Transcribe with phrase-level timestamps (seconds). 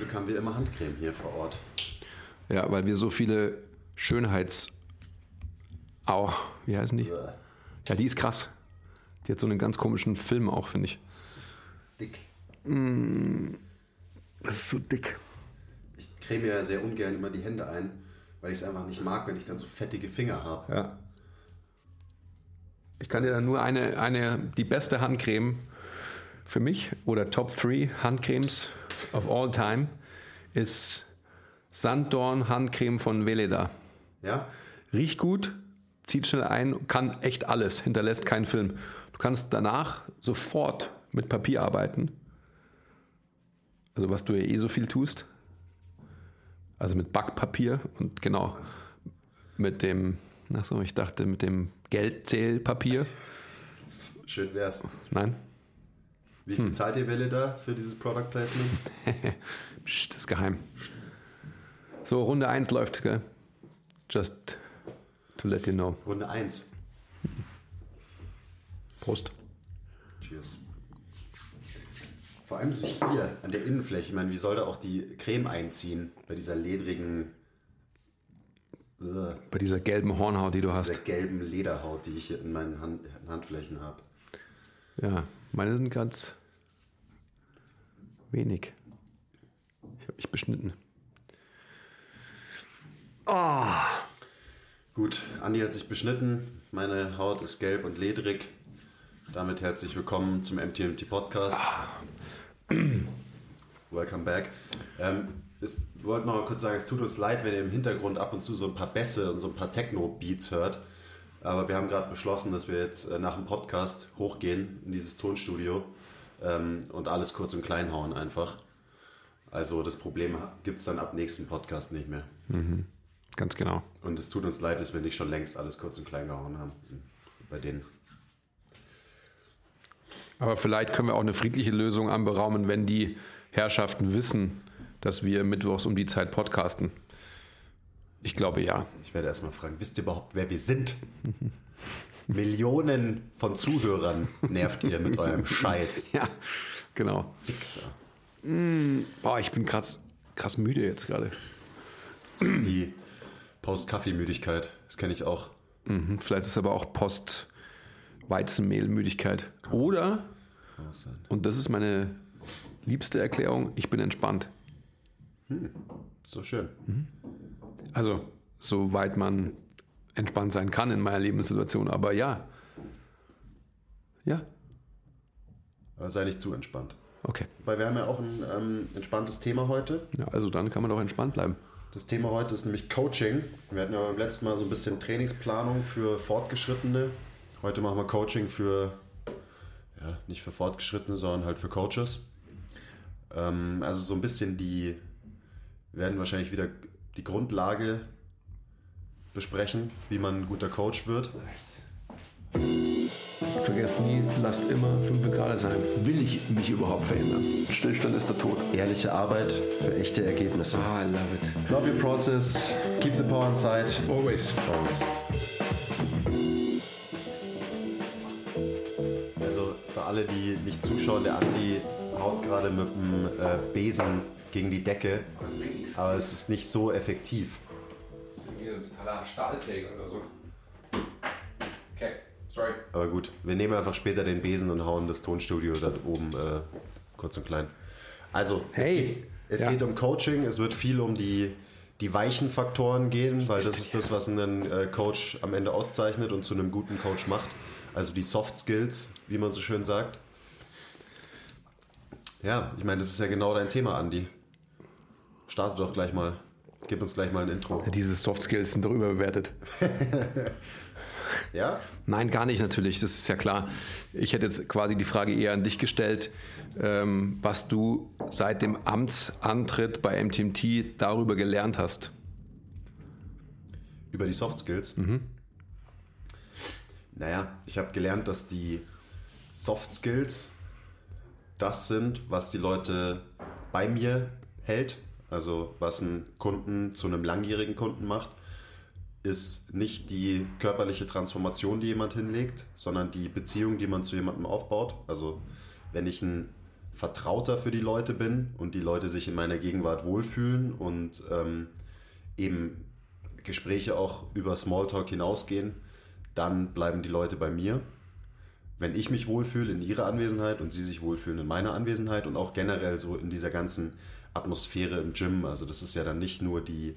[0.00, 1.58] Glück haben wir immer Handcreme hier vor Ort.
[2.48, 3.58] Ja, weil wir so viele
[3.94, 4.72] Schönheits...
[6.06, 6.32] Au,
[6.64, 7.12] wie heißen die?
[7.86, 8.48] Ja, die ist krass.
[9.26, 10.98] Die hat so einen ganz komischen Film auch, finde ich.
[12.00, 12.18] Dick.
[14.42, 15.18] Das ist so dick.
[15.98, 17.90] Ich creme ja sehr ungern immer die Hände ein,
[18.40, 20.74] weil ich es einfach nicht mag, wenn ich dann so fettige Finger habe.
[20.74, 20.98] Ja.
[23.00, 25.58] Ich kann dir dann nur eine, eine, die beste Handcreme
[26.46, 28.70] für mich oder Top 3 Handcremes
[29.12, 29.88] of all time
[30.54, 31.06] ist
[31.70, 33.70] Sanddorn Handcreme von Veleda.
[34.22, 34.46] Ja?
[34.92, 35.54] Riecht gut,
[36.04, 38.78] zieht schnell ein, kann echt alles, hinterlässt keinen Film.
[39.12, 42.10] Du kannst danach sofort mit Papier arbeiten.
[43.94, 45.26] Also was du ja eh so viel tust.
[46.78, 48.56] Also mit Backpapier und genau
[49.58, 50.16] mit dem,
[50.54, 53.04] achso, ich dachte mit dem Geldzählpapier.
[54.26, 54.82] Schön wär's.
[55.10, 55.36] Nein,
[56.50, 58.68] Wie viel zahlt ihr Welle da für dieses Product Placement?
[59.84, 60.58] Psst, das ist geheim.
[62.06, 63.20] So, Runde 1 läuft, gell?
[64.10, 64.58] Just
[65.36, 65.96] to let you know.
[66.04, 66.68] Runde 1.
[68.98, 69.30] Prost.
[70.22, 70.56] Cheers.
[72.46, 74.08] Vor allem so hier an der Innenfläche.
[74.08, 77.30] Ich meine, wie soll da auch die Creme einziehen bei dieser ledrigen,
[79.00, 81.04] äh, Bei dieser gelben Hornhaut, die du dieser hast.
[81.04, 84.02] gelben Lederhaut, die ich hier in meinen Hand, Handflächen habe?
[85.00, 86.32] Ja, meine sind ganz
[88.32, 88.72] wenig.
[89.98, 90.72] Ich habe mich beschnitten.
[94.94, 96.62] Gut, Andi hat sich beschnitten.
[96.72, 98.48] Meine Haut ist gelb und ledrig.
[99.32, 101.60] Damit herzlich willkommen zum MTMT Podcast.
[103.90, 104.50] Welcome back.
[104.98, 105.28] Ähm,
[105.60, 108.18] es, wir wollten noch mal kurz sagen, es tut uns leid, wenn ihr im Hintergrund
[108.18, 110.80] ab und zu so ein paar Bässe und so ein paar Techno-Beats hört.
[111.42, 115.16] Aber wir haben gerade beschlossen, dass wir jetzt äh, nach dem Podcast hochgehen in dieses
[115.16, 115.84] Tonstudio
[116.42, 118.58] ähm, und alles kurz und klein hauen einfach.
[119.50, 122.22] Also das Problem gibt es dann ab nächsten Podcast nicht mehr.
[123.36, 123.82] Ganz genau.
[124.02, 126.58] Und es tut uns leid, dass wir nicht schon längst alles kurz und klein gehauen
[126.58, 126.72] haben.
[127.48, 127.84] Bei denen.
[130.38, 133.18] Aber vielleicht können wir auch eine friedliche Lösung anberaumen, wenn die
[133.50, 134.62] Herrschaften wissen,
[135.00, 136.92] dass wir mittwochs um die Zeit podcasten.
[138.22, 138.86] Ich glaube ja.
[139.02, 140.94] Ich werde erstmal fragen, wisst ihr überhaupt, wer wir sind?
[142.34, 146.12] Millionen von Zuhörern nervt ihr mit eurem Scheiß.
[146.12, 146.28] Ja,
[146.94, 147.34] genau.
[147.46, 147.82] Wichser.
[149.22, 150.00] Boah, ich bin krass,
[150.34, 151.30] krass müde jetzt gerade.
[152.32, 152.94] Das ist die
[153.62, 154.72] Post-Kaffee-Müdigkeit.
[154.86, 155.50] Das kenne ich auch.
[155.84, 159.50] Mhm, vielleicht ist aber auch Post-Weizenmehlmüdigkeit.
[159.70, 160.24] Oder,
[161.28, 162.14] und das ist meine
[162.86, 164.48] liebste Erklärung, ich bin entspannt.
[166.26, 166.70] So schön.
[167.92, 168.24] Also,
[168.58, 169.52] soweit man
[170.20, 171.88] entspannt sein kann in meiner Lebenssituation.
[171.88, 172.46] Aber ja.
[174.24, 174.42] Ja,
[175.96, 176.94] Aber sei nicht zu entspannt.
[177.24, 177.46] okay.
[177.64, 180.06] Weil wir haben ja auch ein ähm, entspanntes Thema heute.
[180.16, 181.56] Ja, also dann kann man doch entspannt bleiben.
[181.92, 183.42] Das Thema heute ist nämlich Coaching.
[183.70, 187.10] Wir hatten ja beim letzten Mal so ein bisschen Trainingsplanung für Fortgeschrittene.
[187.62, 188.92] Heute machen wir Coaching für,
[190.00, 192.20] ja, nicht für Fortgeschrittene, sondern halt für Coaches.
[193.34, 194.96] Ähm, also so ein bisschen die,
[195.92, 196.68] werden wahrscheinlich wieder
[197.16, 198.02] die Grundlage
[199.34, 201.30] besprechen, wie man ein guter Coach wird.
[203.62, 205.76] Vergesst nie, lasst immer 5 Grad sein.
[206.04, 207.44] Will ich mich überhaupt verändern?
[207.70, 208.58] Stillstand ist der Tod.
[208.72, 210.78] Ehrliche Arbeit für echte Ergebnisse.
[210.78, 211.70] Ah, I love it.
[211.70, 212.68] Love your process,
[213.00, 213.86] keep the power inside.
[214.08, 214.52] Always.
[214.68, 215.02] Always.
[219.40, 221.80] Also für alle, die nicht zuschauen, der Andi
[222.18, 225.20] haut gerade mit dem äh, Besen gegen die Decke,
[225.96, 227.58] aber es ist nicht so effektiv.
[228.80, 230.22] Ein totaler Stahlträger oder so.
[231.96, 232.12] Okay,
[232.54, 232.72] sorry.
[232.92, 236.60] Aber gut, wir nehmen einfach später den Besen und hauen das Tonstudio da oben äh,
[237.16, 237.68] kurz und klein.
[238.32, 238.84] Also, Hey.
[238.84, 239.70] es, geht, es Ja.
[239.70, 241.54] geht um Coaching, es wird viel um die,
[242.00, 246.32] die weichen Faktoren gehen, weil das ist das, was einen äh, Coach am Ende auszeichnet
[246.32, 247.48] und zu einem guten Coach macht.
[247.92, 250.18] Also die Soft Skills, wie man so schön sagt.
[252.42, 254.26] Ja, ich meine, das ist ja genau dein Thema, Andi.
[255.48, 256.38] Starte doch gleich mal.
[256.88, 257.84] Gib uns gleich mal ein Intro.
[257.94, 259.52] Diese Soft Skills sind doch überbewertet.
[261.52, 261.80] Ja?
[262.06, 263.68] Nein, gar nicht natürlich, das ist ja klar.
[264.12, 266.30] Ich hätte jetzt quasi die Frage eher an dich gestellt,
[266.80, 272.12] ähm, was du seit dem Amtsantritt bei MTMT darüber gelernt hast.
[274.12, 274.94] Über die Soft Skills?
[277.14, 278.80] Naja, ich habe gelernt, dass die
[279.54, 280.50] Soft Skills
[281.58, 283.22] das sind, was die Leute
[283.72, 284.30] bei mir
[284.62, 284.96] hält.
[285.30, 288.30] Also was einen Kunden zu einem langjährigen Kunden macht,
[289.22, 294.46] ist nicht die körperliche Transformation, die jemand hinlegt, sondern die Beziehung, die man zu jemandem
[294.46, 294.94] aufbaut.
[295.06, 295.40] Also
[295.92, 296.54] wenn ich einen
[296.94, 301.68] vertrauter für die Leute bin und die Leute sich in meiner Gegenwart wohlfühlen und ähm,
[302.36, 302.84] eben
[303.44, 305.74] Gespräche auch über Smalltalk hinausgehen,
[306.34, 307.80] dann bleiben die Leute bei mir.
[308.78, 312.36] Wenn ich mich wohlfühle in ihrer Anwesenheit und sie sich wohlfühlen in meiner Anwesenheit und
[312.36, 313.92] auch generell so in dieser ganzen
[314.34, 315.44] Atmosphäre im Gym.
[315.44, 316.96] Also das ist ja dann nicht nur die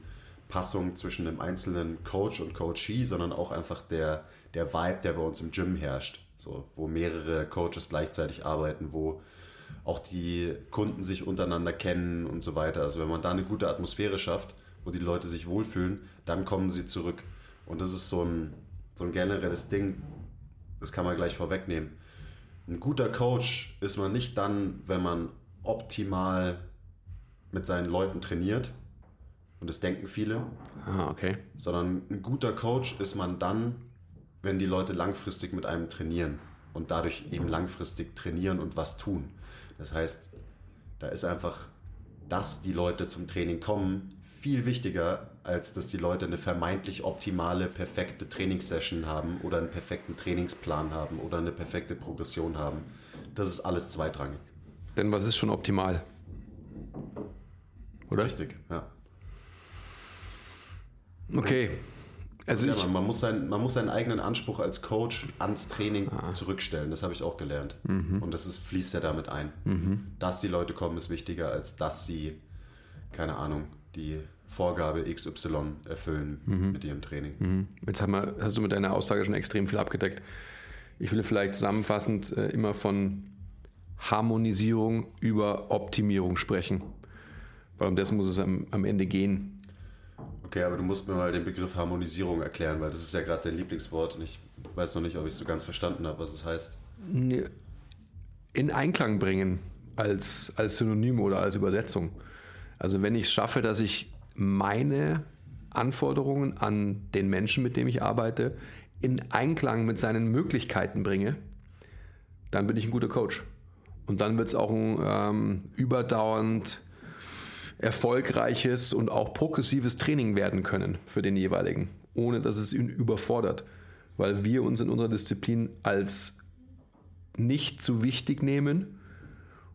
[0.50, 5.22] Passung zwischen einem einzelnen Coach und Coachee, sondern auch einfach der, der Vibe, der bei
[5.22, 6.20] uns im Gym herrscht.
[6.38, 9.22] So, wo mehrere Coaches gleichzeitig arbeiten, wo
[9.86, 12.82] auch die Kunden sich untereinander kennen und so weiter.
[12.82, 14.54] Also wenn man da eine gute Atmosphäre schafft,
[14.84, 17.24] wo die Leute sich wohlfühlen, dann kommen sie zurück.
[17.66, 18.54] Und das ist so ein,
[18.96, 20.02] so ein generelles Ding,
[20.80, 21.98] das kann man gleich vorwegnehmen.
[22.68, 25.30] Ein guter Coach ist man nicht dann, wenn man
[25.64, 26.60] optimal
[27.54, 28.72] mit seinen Leuten trainiert.
[29.60, 30.44] Und das denken viele.
[30.86, 31.38] Ah, okay.
[31.56, 33.76] Sondern ein guter Coach ist man dann,
[34.42, 36.40] wenn die Leute langfristig mit einem trainieren
[36.74, 39.30] und dadurch eben langfristig trainieren und was tun.
[39.78, 40.30] Das heißt,
[41.00, 41.68] da ist einfach,
[42.28, 47.68] dass die Leute zum Training kommen, viel wichtiger, als dass die Leute eine vermeintlich optimale,
[47.68, 52.80] perfekte Trainingssession haben oder einen perfekten Trainingsplan haben oder eine perfekte Progression haben.
[53.36, 54.40] Das ist alles zweitrangig.
[54.98, 56.04] Denn was ist schon optimal?
[58.14, 58.26] Oder?
[58.26, 58.88] Richtig, ja.
[61.36, 61.72] Okay.
[62.46, 66.32] Also ja, man, muss sein, man muss seinen eigenen Anspruch als Coach ans Training ah.
[66.32, 66.90] zurückstellen.
[66.90, 67.76] Das habe ich auch gelernt.
[67.84, 68.22] Mhm.
[68.22, 69.54] Und das ist, fließt ja damit ein.
[69.64, 70.08] Mhm.
[70.20, 72.36] Dass die Leute kommen, ist wichtiger, als dass sie,
[73.14, 73.64] keine Ahnung,
[73.96, 76.72] die Vorgabe XY erfüllen mhm.
[76.74, 77.34] mit ihrem Training.
[77.40, 77.68] Mhm.
[77.88, 80.22] Jetzt wir, hast du mit deiner Aussage schon extrem viel abgedeckt.
[81.00, 83.24] Ich will vielleicht zusammenfassend äh, immer von
[83.98, 86.84] Harmonisierung über Optimierung sprechen.
[87.84, 89.62] Weil um das muss es am, am Ende gehen.
[90.46, 93.50] Okay, aber du musst mir mal den Begriff Harmonisierung erklären, weil das ist ja gerade
[93.50, 94.40] dein Lieblingswort und ich
[94.76, 96.78] weiß noch nicht, ob ich es so ganz verstanden habe, was es heißt.
[98.54, 99.60] In Einklang bringen
[99.98, 102.12] als, als Synonym oder als Übersetzung.
[102.80, 105.26] Also wenn ich es schaffe, dass ich meine
[105.70, 108.56] Anforderungen an den Menschen, mit dem ich arbeite,
[109.02, 111.36] in Einklang mit seinen Möglichkeiten bringe,
[112.50, 113.44] dann bin ich ein guter Coach.
[114.06, 116.80] Und dann wird es auch ein ähm, überdauernd
[117.78, 123.64] erfolgreiches und auch progressives Training werden können für den jeweiligen, ohne dass es ihn überfordert,
[124.18, 126.38] weil wir uns in unserer Disziplin als
[127.36, 129.00] nicht zu wichtig nehmen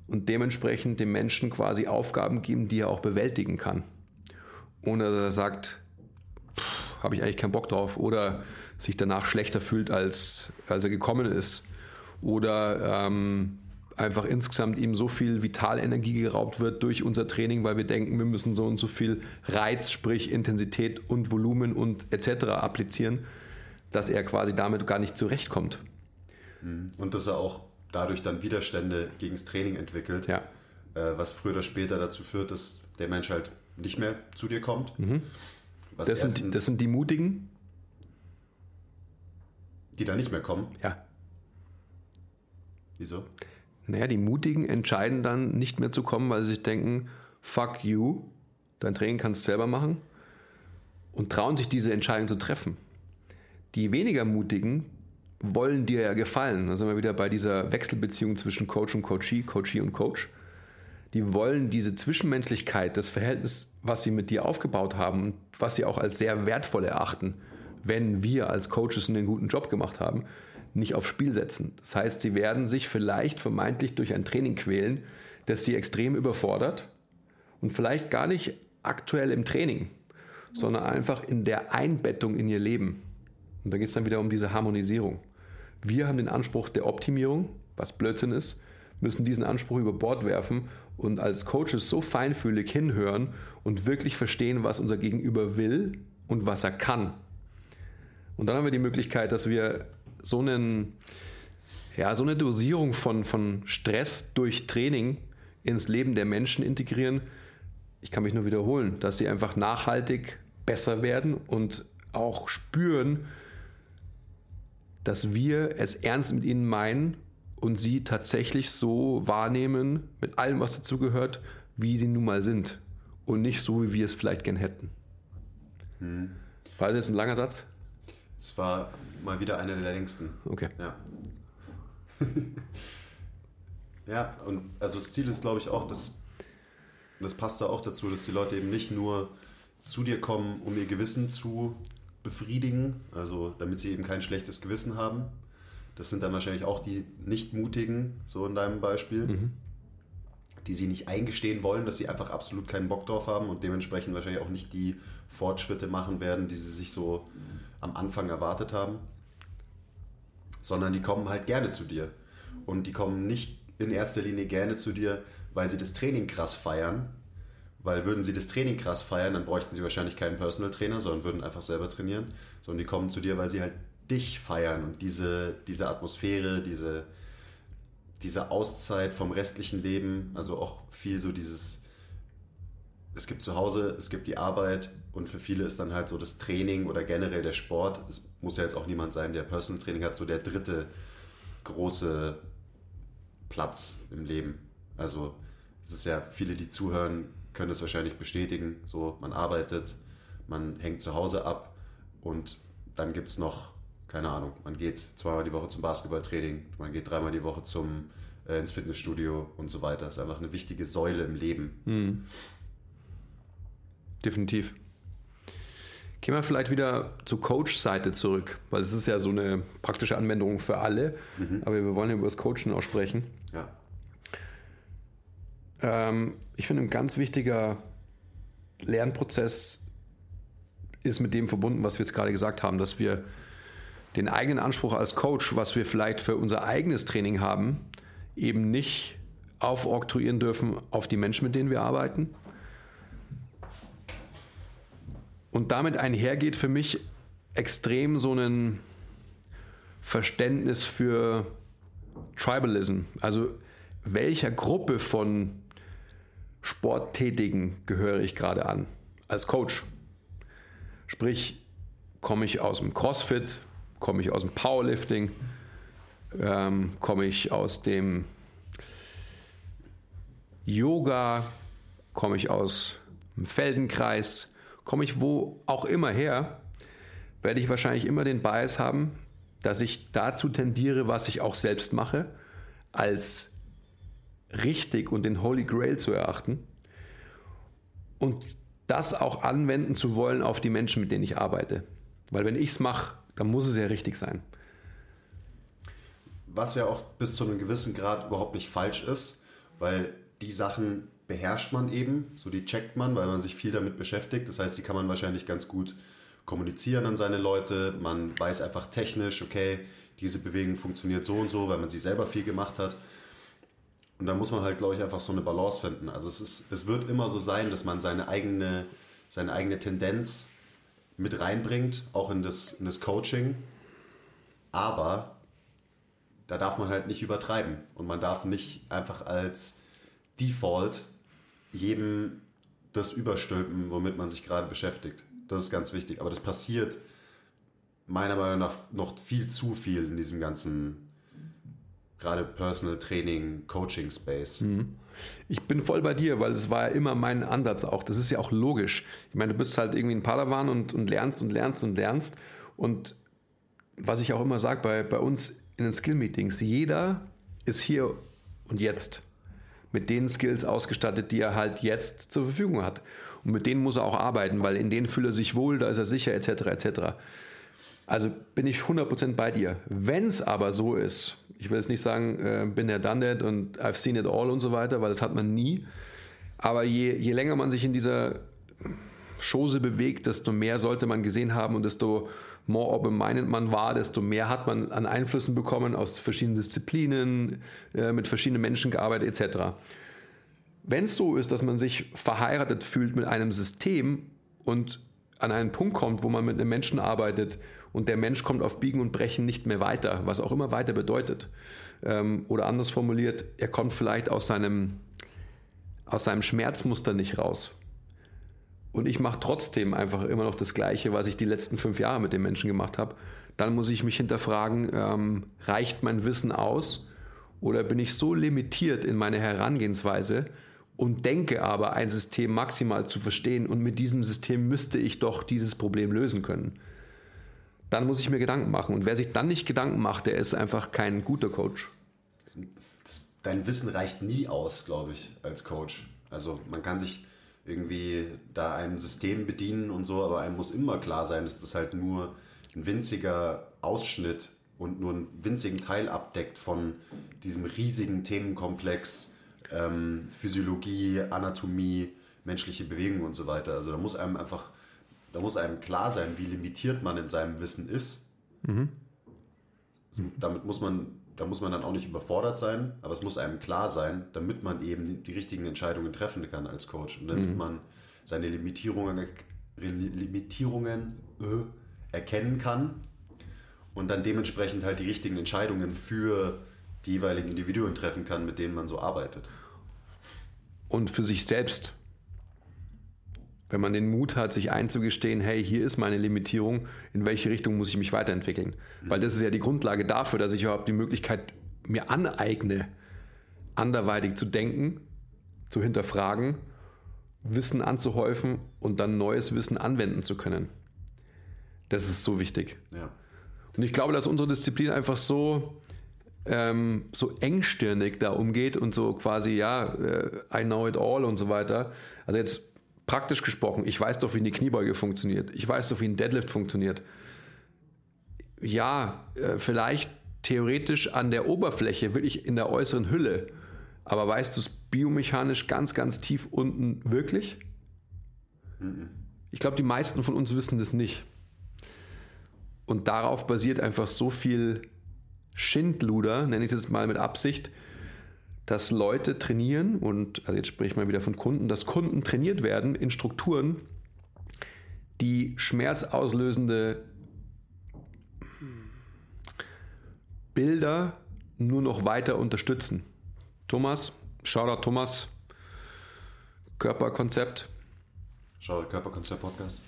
[0.07, 3.85] und dementsprechend dem Menschen quasi Aufgaben geben, die er auch bewältigen kann,
[4.83, 5.81] ohne dass er sagt,
[7.03, 8.43] habe ich eigentlich keinen Bock drauf oder
[8.79, 11.65] sich danach schlechter fühlt, als, als er gekommen ist.
[12.21, 13.59] Oder ähm,
[13.99, 18.27] einfach insgesamt ihm so viel Vitalenergie geraubt wird durch unser Training, weil wir denken, wir
[18.27, 22.45] müssen so und so viel Reiz, sprich Intensität und Volumen und etc.
[22.45, 23.27] applizieren,
[23.93, 25.79] dass er quasi damit gar nicht zurechtkommt.
[26.63, 26.91] Mhm.
[26.99, 27.63] Und dass er auch
[27.93, 30.43] dadurch dann Widerstände gegen das Training entwickelt, ja.
[30.95, 34.61] Äh, was früher oder später dazu führt, dass der Mensch halt nicht mehr zu dir
[34.61, 34.99] kommt.
[34.99, 35.23] Mhm.
[35.97, 37.49] Das, sind die, das sind die Mutigen.
[39.99, 40.69] Die da nicht mehr kommen?
[40.83, 41.05] Ja.
[42.99, 43.25] Wieso?
[43.89, 47.09] Naja, die Mutigen entscheiden dann nicht mehr zu kommen, weil sie sich denken,
[47.41, 48.23] fuck you,
[48.81, 49.97] dein Training kannst du selber machen
[51.13, 52.77] und trauen sich diese Entscheidung zu treffen.
[53.75, 54.85] Die weniger Mutigen
[55.41, 56.69] wollen dir ja gefallen.
[56.69, 60.29] Da sind wir wieder bei dieser Wechselbeziehung zwischen Coach und Coachee, Coachee und Coach.
[61.15, 65.97] Die wollen diese Zwischenmenschlichkeit, das Verhältnis, was sie mit dir aufgebaut haben, was sie auch
[65.97, 67.35] als sehr wertvoll erachten,
[67.85, 70.25] wenn wir als Coaches einen guten Job gemacht haben,
[70.79, 71.73] nicht aufs Spiel setzen.
[71.81, 75.03] Das heißt, sie werden sich vielleicht vermeintlich durch ein Training quälen,
[75.47, 76.89] das sie extrem überfordert
[77.61, 79.91] und vielleicht gar nicht aktuell im Training,
[80.53, 83.03] sondern einfach in der Einbettung in ihr Leben.
[83.65, 85.21] Und da geht es dann wieder um diese Harmonisierung.
[85.83, 88.61] Wir haben den Anspruch der Optimierung, was Blödsinn ist,
[89.01, 94.65] müssen diesen Anspruch über Bord werfen und als Coaches so feinfühlig hinhören und wirklich verstehen,
[94.65, 97.15] was unser Gegenüber will und was er kann.
[98.37, 99.87] Und dann haben wir die Möglichkeit, dass wir
[100.23, 100.95] so, einen,
[101.97, 105.19] ja, so eine Dosierung von, von Stress durch Training
[105.65, 107.23] ins Leben der Menschen integrieren.
[108.01, 113.27] Ich kann mich nur wiederholen, dass sie einfach nachhaltig besser werden und auch spüren,
[115.05, 117.17] dass wir es ernst mit ihnen meinen
[117.57, 121.41] und sie tatsächlich so wahrnehmen, mit allem, was dazugehört,
[121.77, 122.79] wie sie nun mal sind
[123.27, 124.91] und nicht so, wie wir es vielleicht gern hätten.
[126.01, 126.31] Hm.
[126.79, 127.65] War das jetzt ein langer Satz?
[128.39, 128.93] Es war
[129.25, 130.31] mal wieder einer der längsten.
[130.45, 130.69] Okay.
[130.79, 130.97] Ja.
[134.07, 136.13] ja, und also das Ziel ist, glaube ich, auch, dass,
[137.21, 139.31] das passt da auch dazu, dass die Leute eben nicht nur
[139.85, 141.75] zu dir kommen, um ihr Gewissen zu
[142.23, 145.25] befriedigen, also damit sie eben kein schlechtes Gewissen haben.
[145.95, 149.27] Das sind dann wahrscheinlich auch die nicht mutigen, so in deinem Beispiel.
[149.27, 149.53] Mhm.
[150.69, 154.15] Die sie nicht eingestehen wollen, dass sie einfach absolut keinen Bock drauf haben und dementsprechend
[154.15, 154.97] wahrscheinlich auch nicht die
[155.29, 157.27] Fortschritte machen werden, die sie sich so
[157.81, 158.99] am Anfang erwartet haben.
[160.61, 162.11] Sondern die kommen halt gerne zu dir.
[162.67, 165.23] Und die kommen nicht in erster Linie gerne zu dir,
[165.55, 167.09] weil sie das Training krass feiern.
[167.83, 171.25] Weil würden sie das Training krass feiern, dann bräuchten sie wahrscheinlich keinen Personal Trainer, sondern
[171.25, 172.27] würden einfach selber trainieren.
[172.61, 173.73] Sondern die kommen zu dir, weil sie halt
[174.11, 177.05] dich feiern und diese, diese Atmosphäre, diese,
[178.23, 181.81] diese Auszeit vom restlichen Leben, also auch viel so dieses,
[183.15, 186.19] es gibt zu Hause, es gibt die Arbeit und für viele ist dann halt so
[186.19, 189.83] das Training oder generell der Sport, es muss ja jetzt auch niemand sein, der Personal
[189.83, 190.87] Training hat, so der dritte
[191.65, 192.39] große
[193.49, 194.59] Platz im Leben.
[194.97, 195.35] Also
[195.83, 198.77] es ist ja, viele, die zuhören, können es wahrscheinlich bestätigen.
[198.85, 199.97] So, man arbeitet,
[200.47, 201.75] man hängt zu Hause ab
[202.21, 202.59] und
[202.95, 203.73] dann gibt es noch
[204.09, 208.11] keine Ahnung, man geht zweimal die Woche zum Basketballtraining, man geht dreimal die Woche zum,
[208.49, 210.07] äh, ins Fitnessstudio und so weiter.
[210.07, 211.81] Das ist einfach eine wichtige Säule im Leben.
[211.85, 212.25] Mhm.
[214.25, 214.75] Definitiv.
[216.21, 220.59] Gehen wir vielleicht wieder zur Coach-Seite zurück, weil es ist ja so eine praktische Anwendung
[220.59, 221.63] für alle, mhm.
[221.65, 223.25] aber wir wollen ja über das Coachen auch sprechen.
[223.53, 223.69] Ja.
[225.81, 227.81] Ähm, ich finde, ein ganz wichtiger
[228.81, 229.87] Lernprozess
[231.03, 233.25] ist mit dem verbunden, was wir jetzt gerade gesagt haben, dass wir
[234.19, 237.81] den eigenen Anspruch als Coach, was wir vielleicht für unser eigenes Training haben,
[238.37, 239.17] eben nicht
[239.61, 242.35] aufoktroyieren dürfen auf die Menschen, mit denen wir arbeiten.
[245.53, 247.01] Und damit einhergeht für mich
[247.55, 248.81] extrem so ein
[250.01, 251.47] Verständnis für
[252.37, 253.01] Tribalism.
[253.21, 253.51] Also
[254.05, 255.63] welcher Gruppe von
[256.63, 258.87] Sporttätigen gehöre ich gerade an
[259.29, 259.85] als Coach?
[261.07, 261.61] Sprich,
[262.21, 263.61] komme ich aus dem CrossFit,
[263.99, 265.31] komme ich aus dem Powerlifting,
[266.41, 268.25] ähm, komme ich aus dem
[270.67, 271.45] Yoga,
[272.13, 272.97] komme ich aus
[273.37, 274.53] dem Feldenkreis,
[274.85, 276.61] komme ich wo auch immer her,
[277.43, 279.13] werde ich wahrscheinlich immer den Bias haben,
[279.63, 282.27] dass ich dazu tendiere, was ich auch selbst mache,
[282.93, 283.53] als
[284.53, 286.67] richtig und den Holy Grail zu erachten
[288.19, 288.45] und
[288.87, 291.85] das auch anwenden zu wollen auf die Menschen, mit denen ich arbeite.
[292.31, 294.43] Weil wenn ich es mache, dann muss es ja richtig sein.
[296.47, 299.41] Was ja auch bis zu einem gewissen Grad überhaupt nicht falsch ist,
[299.79, 303.97] weil die Sachen beherrscht man eben, so die checkt man, weil man sich viel damit
[303.97, 304.49] beschäftigt.
[304.49, 305.95] Das heißt, die kann man wahrscheinlich ganz gut
[306.47, 307.95] kommunizieren an seine Leute.
[308.01, 309.81] Man weiß einfach technisch, okay,
[310.21, 312.97] diese Bewegung funktioniert so und so, weil man sie selber viel gemacht hat.
[314.19, 316.09] Und da muss man halt, glaube ich, einfach so eine Balance finden.
[316.09, 318.87] Also es, ist, es wird immer so sein, dass man seine eigene,
[319.29, 320.49] seine eigene Tendenz
[321.19, 323.55] mit reinbringt, auch in das, in das Coaching.
[324.73, 325.37] Aber
[326.47, 329.75] da darf man halt nicht übertreiben und man darf nicht einfach als
[330.41, 331.03] Default
[331.73, 332.41] jedem
[332.93, 335.25] das überstülpen, womit man sich gerade beschäftigt.
[335.49, 336.21] Das ist ganz wichtig.
[336.21, 336.99] Aber das passiert
[338.07, 341.09] meiner Meinung nach noch viel zu viel in diesem ganzen
[342.19, 344.61] gerade Personal Training, Coaching Space.
[344.61, 344.97] Mhm.
[345.49, 348.03] Ich bin voll bei dir, weil es war ja immer mein Ansatz auch.
[348.03, 349.05] Das ist ja auch logisch.
[349.31, 352.39] Ich meine, du bist halt irgendwie ein Padawan und, und lernst und lernst und lernst.
[352.77, 353.17] Und
[353.97, 357.23] was ich auch immer sage bei, bei uns in den Skill-Meetings, jeder
[357.65, 358.15] ist hier
[358.69, 359.23] und jetzt
[359.93, 363.01] mit den Skills ausgestattet, die er halt jetzt zur Verfügung hat.
[363.45, 365.89] Und mit denen muss er auch arbeiten, weil in denen fühlt er sich wohl, da
[365.89, 366.49] ist er sicher, etc.
[366.67, 367.01] etc.
[368.09, 369.77] Also bin ich 100% bei dir.
[369.87, 373.43] Wenn es aber so ist, ich will jetzt nicht sagen, äh, bin der done that
[373.43, 375.85] und I've seen it all und so weiter, weil das hat man nie.
[376.57, 378.41] Aber je, je länger man sich in dieser
[379.39, 382.31] Chose bewegt, desto mehr sollte man gesehen haben und desto
[382.67, 387.61] more open-minded man war, desto mehr hat man an Einflüssen bekommen aus verschiedenen Disziplinen,
[387.95, 389.75] äh, mit verschiedenen Menschen gearbeitet etc.
[390.83, 394.31] Wenn es so ist, dass man sich verheiratet fühlt mit einem System
[394.65, 394.99] und
[395.39, 397.59] an einen Punkt kommt, wo man mit einem Menschen arbeitet
[397.93, 400.93] und der Mensch kommt auf Biegen und Brechen nicht mehr weiter, was auch immer weiter
[400.93, 401.49] bedeutet.
[402.03, 405.01] Ähm, oder anders formuliert, er kommt vielleicht aus seinem,
[406.07, 407.73] aus seinem Schmerzmuster nicht raus.
[408.93, 412.21] Und ich mache trotzdem einfach immer noch das Gleiche, was ich die letzten fünf Jahre
[412.21, 413.15] mit dem Menschen gemacht habe.
[413.57, 417.11] Dann muss ich mich hinterfragen, ähm, reicht mein Wissen aus
[417.61, 420.47] oder bin ich so limitiert in meiner Herangehensweise,
[420.99, 425.45] und denke aber, ein System maximal zu verstehen und mit diesem System müsste ich doch
[425.45, 426.81] dieses Problem lösen können.
[427.91, 428.95] Dann muss ich mir Gedanken machen.
[428.95, 431.89] Und wer sich dann nicht Gedanken macht, der ist einfach kein guter Coach.
[433.05, 436.07] Das, dein Wissen reicht nie aus, glaube ich, als Coach.
[436.31, 437.25] Also man kann sich
[437.65, 441.75] irgendwie da einem System bedienen und so, aber einem muss immer klar sein, dass das
[441.75, 442.35] halt nur
[442.75, 446.95] ein winziger Ausschnitt und nur einen winzigen Teil abdeckt von
[447.43, 449.31] diesem riesigen Themenkomplex
[449.73, 452.13] ähm, Physiologie, Anatomie,
[452.45, 453.75] menschliche Bewegung und so weiter.
[453.75, 454.71] Also da muss einem einfach,
[455.33, 458.27] da muss einem klar sein, wie limitiert man in seinem Wissen ist.
[458.63, 458.89] Mhm.
[460.11, 461.07] Also, damit muss man,
[461.37, 464.63] da muss man dann auch nicht überfordert sein, aber es muss einem klar sein, damit
[464.63, 467.57] man eben die richtigen Entscheidungen treffen kann als Coach und damit mhm.
[467.57, 467.81] man
[468.25, 469.29] seine Limitierungen,
[469.77, 473.01] Limitierungen äh, erkennen kann
[473.95, 476.61] und dann dementsprechend halt die richtigen Entscheidungen für
[477.05, 479.49] die jeweiligen Individuen treffen kann, mit denen man so arbeitet.
[480.89, 481.95] Und für sich selbst
[483.71, 487.77] wenn man den Mut hat, sich einzugestehen, hey, hier ist meine Limitierung, in welche Richtung
[487.77, 488.77] muss ich mich weiterentwickeln?
[489.03, 489.11] Mhm.
[489.11, 491.53] Weil das ist ja die Grundlage dafür, dass ich überhaupt die Möglichkeit
[491.87, 492.89] mir aneigne,
[493.75, 495.01] anderweitig zu denken,
[495.71, 496.57] zu hinterfragen,
[497.43, 500.69] Wissen anzuhäufen und dann neues Wissen anwenden zu können.
[501.89, 502.77] Das ist so wichtig.
[502.91, 503.11] Ja.
[503.77, 505.81] Und ich glaube, dass unsere Disziplin einfach so,
[506.47, 511.37] ähm, so engstirnig da umgeht und so quasi, ja, äh, I know it all und
[511.37, 511.93] so weiter.
[512.27, 512.68] Also jetzt
[513.09, 515.51] Praktisch gesprochen, ich weiß doch, wie eine Kniebeuge funktioniert.
[515.55, 517.01] Ich weiß doch, wie ein Deadlift funktioniert.
[518.61, 520.11] Ja, äh, vielleicht
[520.43, 523.47] theoretisch an der Oberfläche, wirklich in der äußeren Hülle.
[524.05, 527.57] Aber weißt du es biomechanisch ganz, ganz tief unten wirklich?
[529.53, 531.25] Ich glaube, die meisten von uns wissen das nicht.
[532.85, 534.83] Und darauf basiert einfach so viel
[535.55, 537.71] Schindluder, nenne ich es jetzt mal mit Absicht,
[538.69, 542.63] dass Leute trainieren und, also jetzt spreche ich mal wieder von Kunden, dass Kunden trainiert
[542.63, 543.81] werden in Strukturen,
[545.23, 547.03] die schmerzauslösende
[550.53, 551.17] Bilder
[551.57, 553.05] nur noch weiter unterstützen.
[553.69, 555.29] Thomas, Shoutout Thomas,
[556.79, 557.71] Körperkonzept.
[558.59, 559.81] Shoutout Körperkonzept Podcast.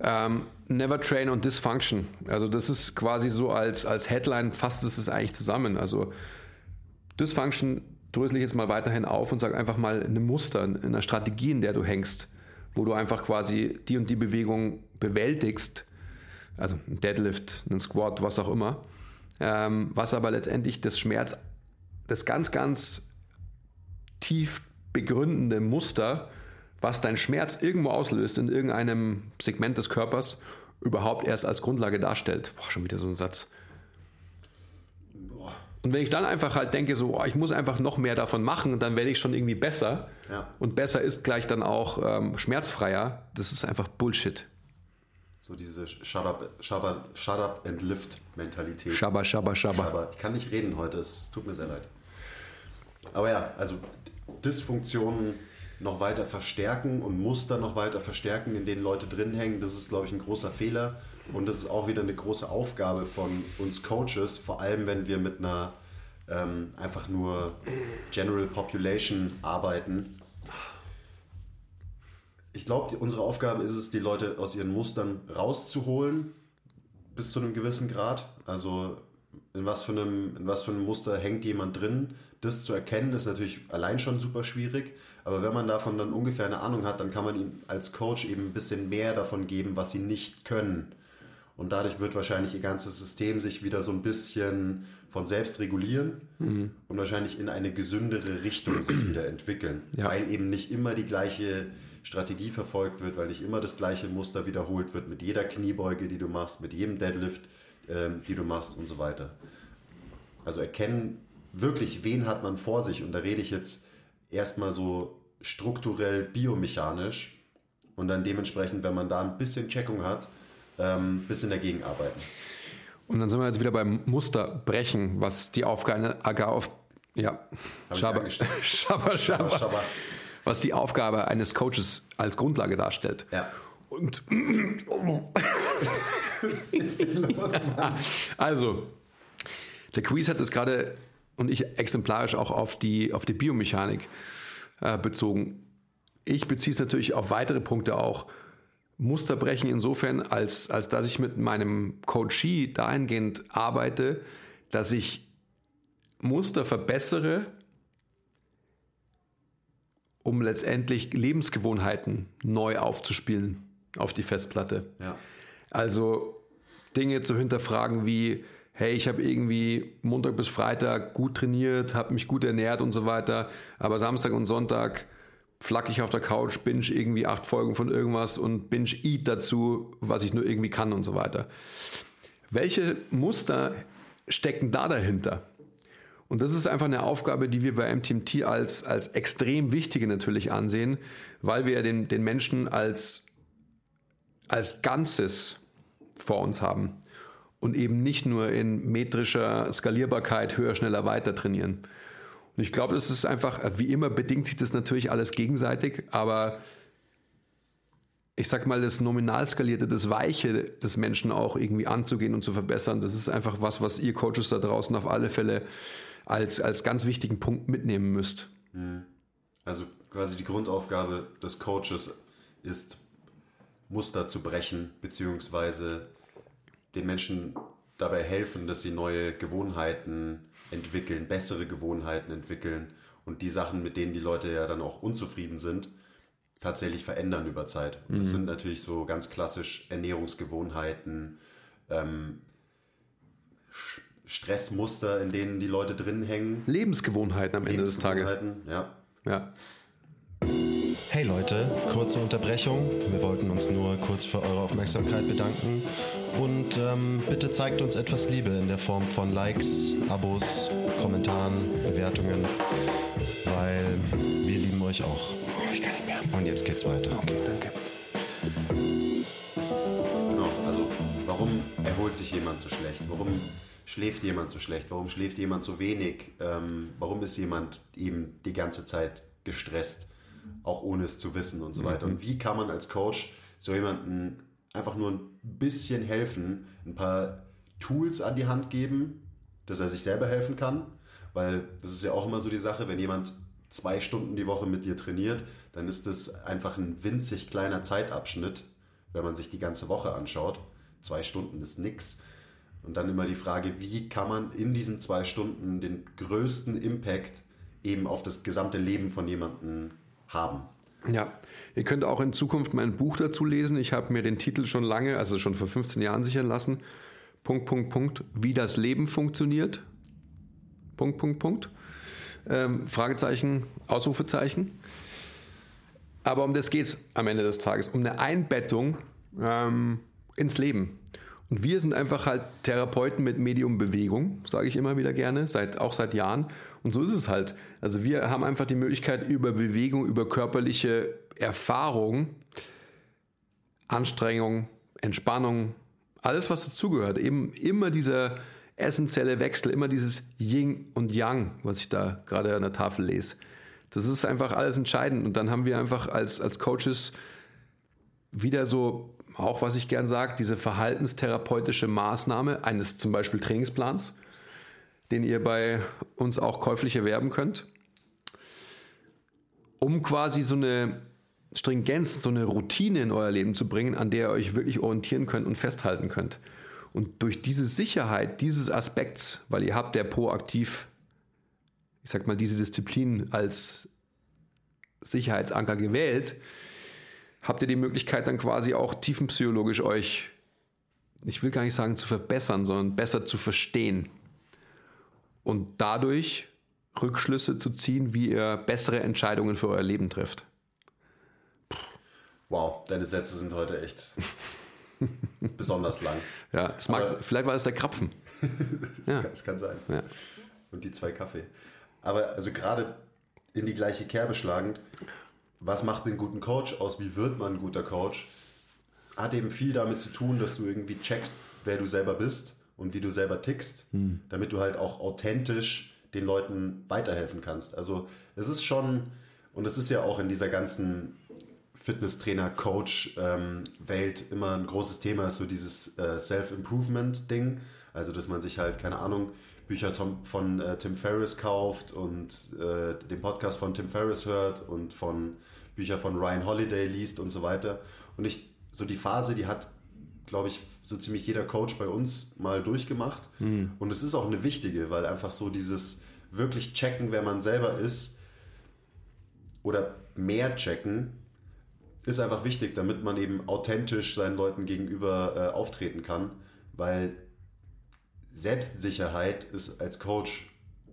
[0.00, 2.08] Ähm, Never Train on Dysfunction.
[2.26, 5.76] Also das ist quasi so als, als Headline fasst es eigentlich zusammen.
[5.76, 6.12] Also
[7.20, 11.50] Dysfunction drösel ich jetzt mal weiterhin auf und sage einfach mal eine Muster, eine Strategie,
[11.50, 12.28] in der du hängst,
[12.74, 15.84] wo du einfach quasi die und die Bewegung bewältigst,
[16.56, 18.84] also ein Deadlift, ein Squat, was auch immer,
[19.40, 21.36] ähm, was aber letztendlich das Schmerz,
[22.06, 23.10] das ganz, ganz
[24.20, 26.30] tief begründende Muster,
[26.80, 30.40] was dein Schmerz irgendwo auslöst in irgendeinem Segment des Körpers,
[30.80, 32.52] überhaupt erst als Grundlage darstellt.
[32.56, 33.48] Boah, schon wieder so ein Satz.
[35.84, 38.42] Und wenn ich dann einfach halt denke, so, oh, ich muss einfach noch mehr davon
[38.42, 40.08] machen, dann werde ich schon irgendwie besser.
[40.30, 40.48] Ja.
[40.58, 43.28] Und besser ist gleich dann auch ähm, schmerzfreier.
[43.34, 44.46] Das ist einfach Bullshit.
[45.40, 48.94] So diese Shut up, shut up, shut up and lift Mentalität.
[48.94, 50.08] Shabba, shabba, shabba.
[50.10, 51.86] Ich kann nicht reden heute, es tut mir sehr leid.
[53.12, 53.74] Aber ja, also
[54.42, 55.34] Dysfunktionen
[55.80, 59.90] noch weiter verstärken und Muster noch weiter verstärken, in denen Leute drin hängen, das ist,
[59.90, 61.02] glaube ich, ein großer Fehler.
[61.32, 65.18] Und das ist auch wieder eine große Aufgabe von uns Coaches, vor allem wenn wir
[65.18, 65.72] mit einer
[66.28, 67.54] ähm, einfach nur
[68.10, 70.16] General Population arbeiten.
[72.52, 76.32] Ich glaube, unsere Aufgabe ist es, die Leute aus ihren Mustern rauszuholen,
[77.16, 78.28] bis zu einem gewissen Grad.
[78.46, 78.98] Also
[79.54, 82.14] in was für einem, in was für einem Muster hängt jemand drin.
[82.40, 84.94] Das zu erkennen, ist natürlich allein schon super schwierig.
[85.24, 88.26] Aber wenn man davon dann ungefähr eine Ahnung hat, dann kann man ihm als Coach
[88.26, 90.94] eben ein bisschen mehr davon geben, was sie nicht können.
[91.56, 96.22] Und dadurch wird wahrscheinlich ihr ganzes System sich wieder so ein bisschen von selbst regulieren
[96.40, 96.70] mhm.
[96.88, 99.82] und wahrscheinlich in eine gesündere Richtung sich wieder entwickeln.
[99.96, 100.06] Ja.
[100.06, 101.66] Weil eben nicht immer die gleiche
[102.02, 106.18] Strategie verfolgt wird, weil nicht immer das gleiche Muster wiederholt wird mit jeder Kniebeuge, die
[106.18, 107.42] du machst, mit jedem Deadlift,
[107.88, 109.30] ähm, die du machst und so weiter.
[110.44, 111.18] Also erkennen
[111.52, 113.02] wirklich, wen hat man vor sich.
[113.02, 113.84] Und da rede ich jetzt
[114.30, 117.40] erstmal so strukturell biomechanisch
[117.96, 120.28] und dann dementsprechend, wenn man da ein bisschen Checkung hat,
[120.78, 122.20] ähm, bisschen dagegen arbeiten.
[123.06, 126.70] Und dann sind wir jetzt wieder beim Musterbrechen, was die Aufgabe auf
[127.14, 127.38] ja,
[127.92, 129.82] Schaber, Schaber, Schaber,
[130.44, 133.26] was die Aufgabe eines Coaches als Grundlage darstellt.
[133.30, 133.52] Ja.
[133.88, 134.24] Und
[138.36, 138.86] also,
[139.94, 140.96] der Quiz hat es gerade
[141.36, 144.08] und ich exemplarisch auch auf die, auf die Biomechanik
[144.80, 145.64] äh, bezogen.
[146.24, 148.26] Ich beziehe es natürlich auf weitere Punkte auch.
[148.96, 154.20] Muster brechen insofern, als, als dass ich mit meinem Coachee dahingehend arbeite,
[154.70, 155.26] dass ich
[156.20, 157.46] Muster verbessere,
[160.22, 164.86] um letztendlich Lebensgewohnheiten neu aufzuspielen auf die Festplatte.
[164.98, 165.16] Ja.
[165.70, 166.40] Also
[166.96, 172.26] Dinge zu hinterfragen wie, hey, ich habe irgendwie Montag bis Freitag gut trainiert, habe mich
[172.26, 175.06] gut ernährt und so weiter, aber Samstag und Sonntag
[175.64, 179.96] flack ich auf der Couch, binge irgendwie acht Folgen von irgendwas und binge eat dazu,
[180.00, 181.48] was ich nur irgendwie kann und so weiter.
[182.50, 183.74] Welche Muster
[184.28, 185.48] stecken da dahinter?
[186.28, 190.52] Und das ist einfach eine Aufgabe, die wir bei MTMT als, als extrem wichtige natürlich
[190.52, 190.98] ansehen,
[191.40, 193.26] weil wir den, den Menschen als,
[194.48, 195.60] als Ganzes
[196.18, 197.02] vor uns haben
[197.60, 201.86] und eben nicht nur in metrischer Skalierbarkeit höher, schneller, weiter trainieren.
[202.56, 206.60] Ich glaube, das ist einfach, wie immer bedingt sich das natürlich alles gegenseitig, aber
[208.36, 212.52] ich sag mal, das nominal skalierte, das Weiche des Menschen auch irgendwie anzugehen und zu
[212.52, 215.62] verbessern, das ist einfach was, was ihr Coaches da draußen auf alle Fälle
[216.26, 218.48] als, als ganz wichtigen Punkt mitnehmen müsst.
[219.64, 222.14] Also quasi die Grundaufgabe des Coaches
[222.62, 222.96] ist,
[223.88, 226.08] Muster zu brechen, beziehungsweise
[226.94, 227.54] den Menschen
[227.98, 230.40] dabei helfen, dass sie neue Gewohnheiten
[230.70, 232.92] entwickeln, bessere Gewohnheiten entwickeln
[233.24, 235.88] und die Sachen, mit denen die Leute ja dann auch unzufrieden sind,
[236.60, 237.98] tatsächlich verändern über Zeit.
[238.08, 238.18] Mhm.
[238.18, 241.38] Das sind natürlich so ganz klassisch Ernährungsgewohnheiten,
[241.90, 242.40] ähm,
[244.26, 246.62] Stressmuster, in denen die Leute drin hängen.
[246.66, 248.38] Lebensgewohnheiten am Ende des Tages.
[248.66, 248.94] Ja.
[249.26, 249.52] ja.
[251.10, 252.90] Hey Leute, kurze Unterbrechung.
[253.10, 255.82] Wir wollten uns nur kurz für eure Aufmerksamkeit bedanken.
[256.38, 260.68] Und ähm, bitte zeigt uns etwas Liebe in der Form von Likes, Abos,
[261.00, 262.44] Kommentaren, Bewertungen,
[263.44, 263.86] weil
[264.44, 265.32] wir lieben euch auch.
[266.32, 267.16] Und jetzt geht's weiter.
[267.18, 267.72] Okay, danke.
[269.54, 270.88] Genau, also
[271.26, 273.02] warum erholt sich jemand so schlecht?
[273.08, 273.40] Warum
[273.84, 274.90] schläft jemand so schlecht?
[274.90, 276.32] Warum schläft jemand so wenig?
[276.40, 280.08] Ähm, warum ist jemand eben die ganze Zeit gestresst,
[280.64, 282.06] auch ohne es zu wissen und so weiter?
[282.06, 284.42] Und wie kann man als Coach so jemanden
[284.74, 287.44] einfach nur ein bisschen helfen, ein paar
[287.80, 289.22] Tools an die Hand geben,
[289.64, 290.86] dass er sich selber helfen kann?
[291.32, 293.32] Weil das ist ja auch immer so die Sache, wenn jemand
[293.70, 298.64] zwei Stunden die Woche mit dir trainiert, dann ist das einfach ein winzig kleiner Zeitabschnitt,
[299.12, 300.60] wenn man sich die ganze Woche anschaut.
[301.00, 302.18] Zwei Stunden ist nichts.
[302.82, 307.42] Und dann immer die Frage, wie kann man in diesen zwei Stunden den größten Impact
[307.82, 309.92] eben auf das gesamte Leben von jemandem
[310.28, 310.62] haben.
[311.10, 311.32] Ja,
[311.74, 313.76] ihr könnt auch in Zukunft mein Buch dazu lesen.
[313.76, 316.80] Ich habe mir den Titel schon lange, also schon vor 15 Jahren sichern lassen.
[317.42, 319.82] Punkt, Punkt, Punkt, wie das Leben funktioniert.
[320.96, 321.68] Punkt, Punkt, Punkt.
[322.48, 324.72] Ähm, Fragezeichen, Ausrufezeichen.
[326.22, 328.96] Aber um das geht es am Ende des Tages, um eine Einbettung
[329.40, 330.00] ähm,
[330.36, 330.98] ins Leben.
[331.50, 335.78] Und wir sind einfach halt Therapeuten mit Medium Bewegung, sage ich immer wieder gerne, seit,
[335.78, 336.46] auch seit Jahren.
[336.84, 337.54] Und so ist es halt.
[337.80, 342.28] Also wir haben einfach die Möglichkeit, über Bewegung, über körperliche Erfahrung,
[343.88, 344.68] Anstrengung,
[345.00, 345.74] Entspannung,
[346.20, 348.36] alles, was dazugehört, eben immer dieser
[348.76, 353.36] essentielle Wechsel, immer dieses Yin und Yang, was ich da gerade an der Tafel lese.
[353.90, 355.24] Das ist einfach alles entscheidend.
[355.24, 357.12] Und dann haben wir einfach als, als Coaches
[358.32, 364.18] wieder so, auch was ich gern sage, diese verhaltenstherapeutische Maßnahme eines zum Beispiel Trainingsplans,
[365.10, 365.80] den ihr bei
[366.16, 367.66] uns auch käuflich erwerben könnt,
[369.78, 371.02] um quasi so eine
[371.52, 375.26] Stringenz, so eine Routine in euer Leben zu bringen, an der ihr euch wirklich orientieren
[375.26, 376.40] könnt und festhalten könnt.
[376.92, 380.86] Und durch diese Sicherheit dieses Aspekts, weil ihr habt der proaktiv,
[382.02, 383.88] ich sag mal, diese Disziplin als
[385.02, 386.36] Sicherheitsanker gewählt,
[387.42, 390.30] habt ihr die Möglichkeit dann quasi auch tiefenpsychologisch euch,
[391.26, 394.10] ich will gar nicht sagen zu verbessern, sondern besser zu verstehen.
[395.44, 396.48] Und dadurch
[397.00, 400.44] Rückschlüsse zu ziehen, wie ihr bessere Entscheidungen für euer Leben trifft.
[402.48, 404.14] Wow, deine Sätze sind heute echt
[405.56, 406.18] besonders lang.
[406.52, 408.12] Ja, das mag, vielleicht war es der Krapfen.
[408.40, 409.20] das, ja.
[409.22, 409.76] kann, das, kann, sein.
[409.88, 410.02] Ja.
[410.70, 411.44] Und die zwei Kaffee.
[412.02, 412.94] Aber also gerade
[413.54, 414.80] in die gleiche Kerbe schlagend,
[415.60, 417.00] was macht den guten Coach aus?
[417.00, 418.28] Wie wird man ein guter Coach?
[419.16, 422.94] Hat eben viel damit zu tun, dass du irgendwie checkst, wer du selber bist und
[422.94, 424.20] wie du selber tickst, hm.
[424.28, 427.76] damit du halt auch authentisch den Leuten weiterhelfen kannst.
[427.76, 429.12] Also es ist schon,
[429.52, 431.16] und es ist ja auch in dieser ganzen
[431.84, 437.60] Fitnesstrainer, Coach ähm, Welt immer ein großes Thema ist so dieses äh, Self-Improvement-Ding.
[437.92, 439.32] Also, dass man sich halt, keine Ahnung,
[439.68, 444.66] Bücher Tom, von äh, Tim Ferriss kauft und äh, den Podcast von Tim Ferriss hört
[444.66, 445.36] und von
[445.76, 447.80] Bücher von Ryan Holiday liest und so weiter.
[448.16, 449.68] Und ich, so die Phase, die hat,
[450.26, 453.28] glaube ich, so ziemlich jeder Coach bei uns mal durchgemacht.
[453.38, 453.72] Mhm.
[453.78, 457.78] Und es ist auch eine wichtige, weil einfach so dieses wirklich checken, wer man selber
[457.78, 458.16] ist
[459.62, 461.12] oder mehr checken,
[462.06, 466.30] ist einfach wichtig, damit man eben authentisch seinen Leuten gegenüber äh, auftreten kann,
[466.74, 467.16] weil
[468.34, 470.50] Selbstsicherheit ist als Coach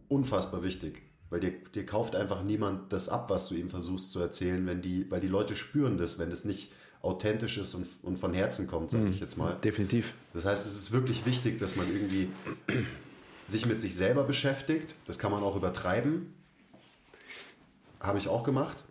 [0.08, 4.20] unfassbar wichtig, weil dir, dir kauft einfach niemand das ab, was du ihm versuchst zu
[4.20, 8.20] erzählen, wenn die, weil die Leute spüren das, wenn es nicht authentisch ist und, und
[8.20, 9.58] von Herzen kommt, sage mhm, ich jetzt mal.
[9.64, 10.14] Definitiv.
[10.34, 12.30] Das heißt, es ist wirklich wichtig, dass man irgendwie
[13.48, 14.96] sich mit sich selber beschäftigt.
[15.06, 16.34] Das kann man auch übertreiben.
[18.00, 18.84] Habe ich auch gemacht.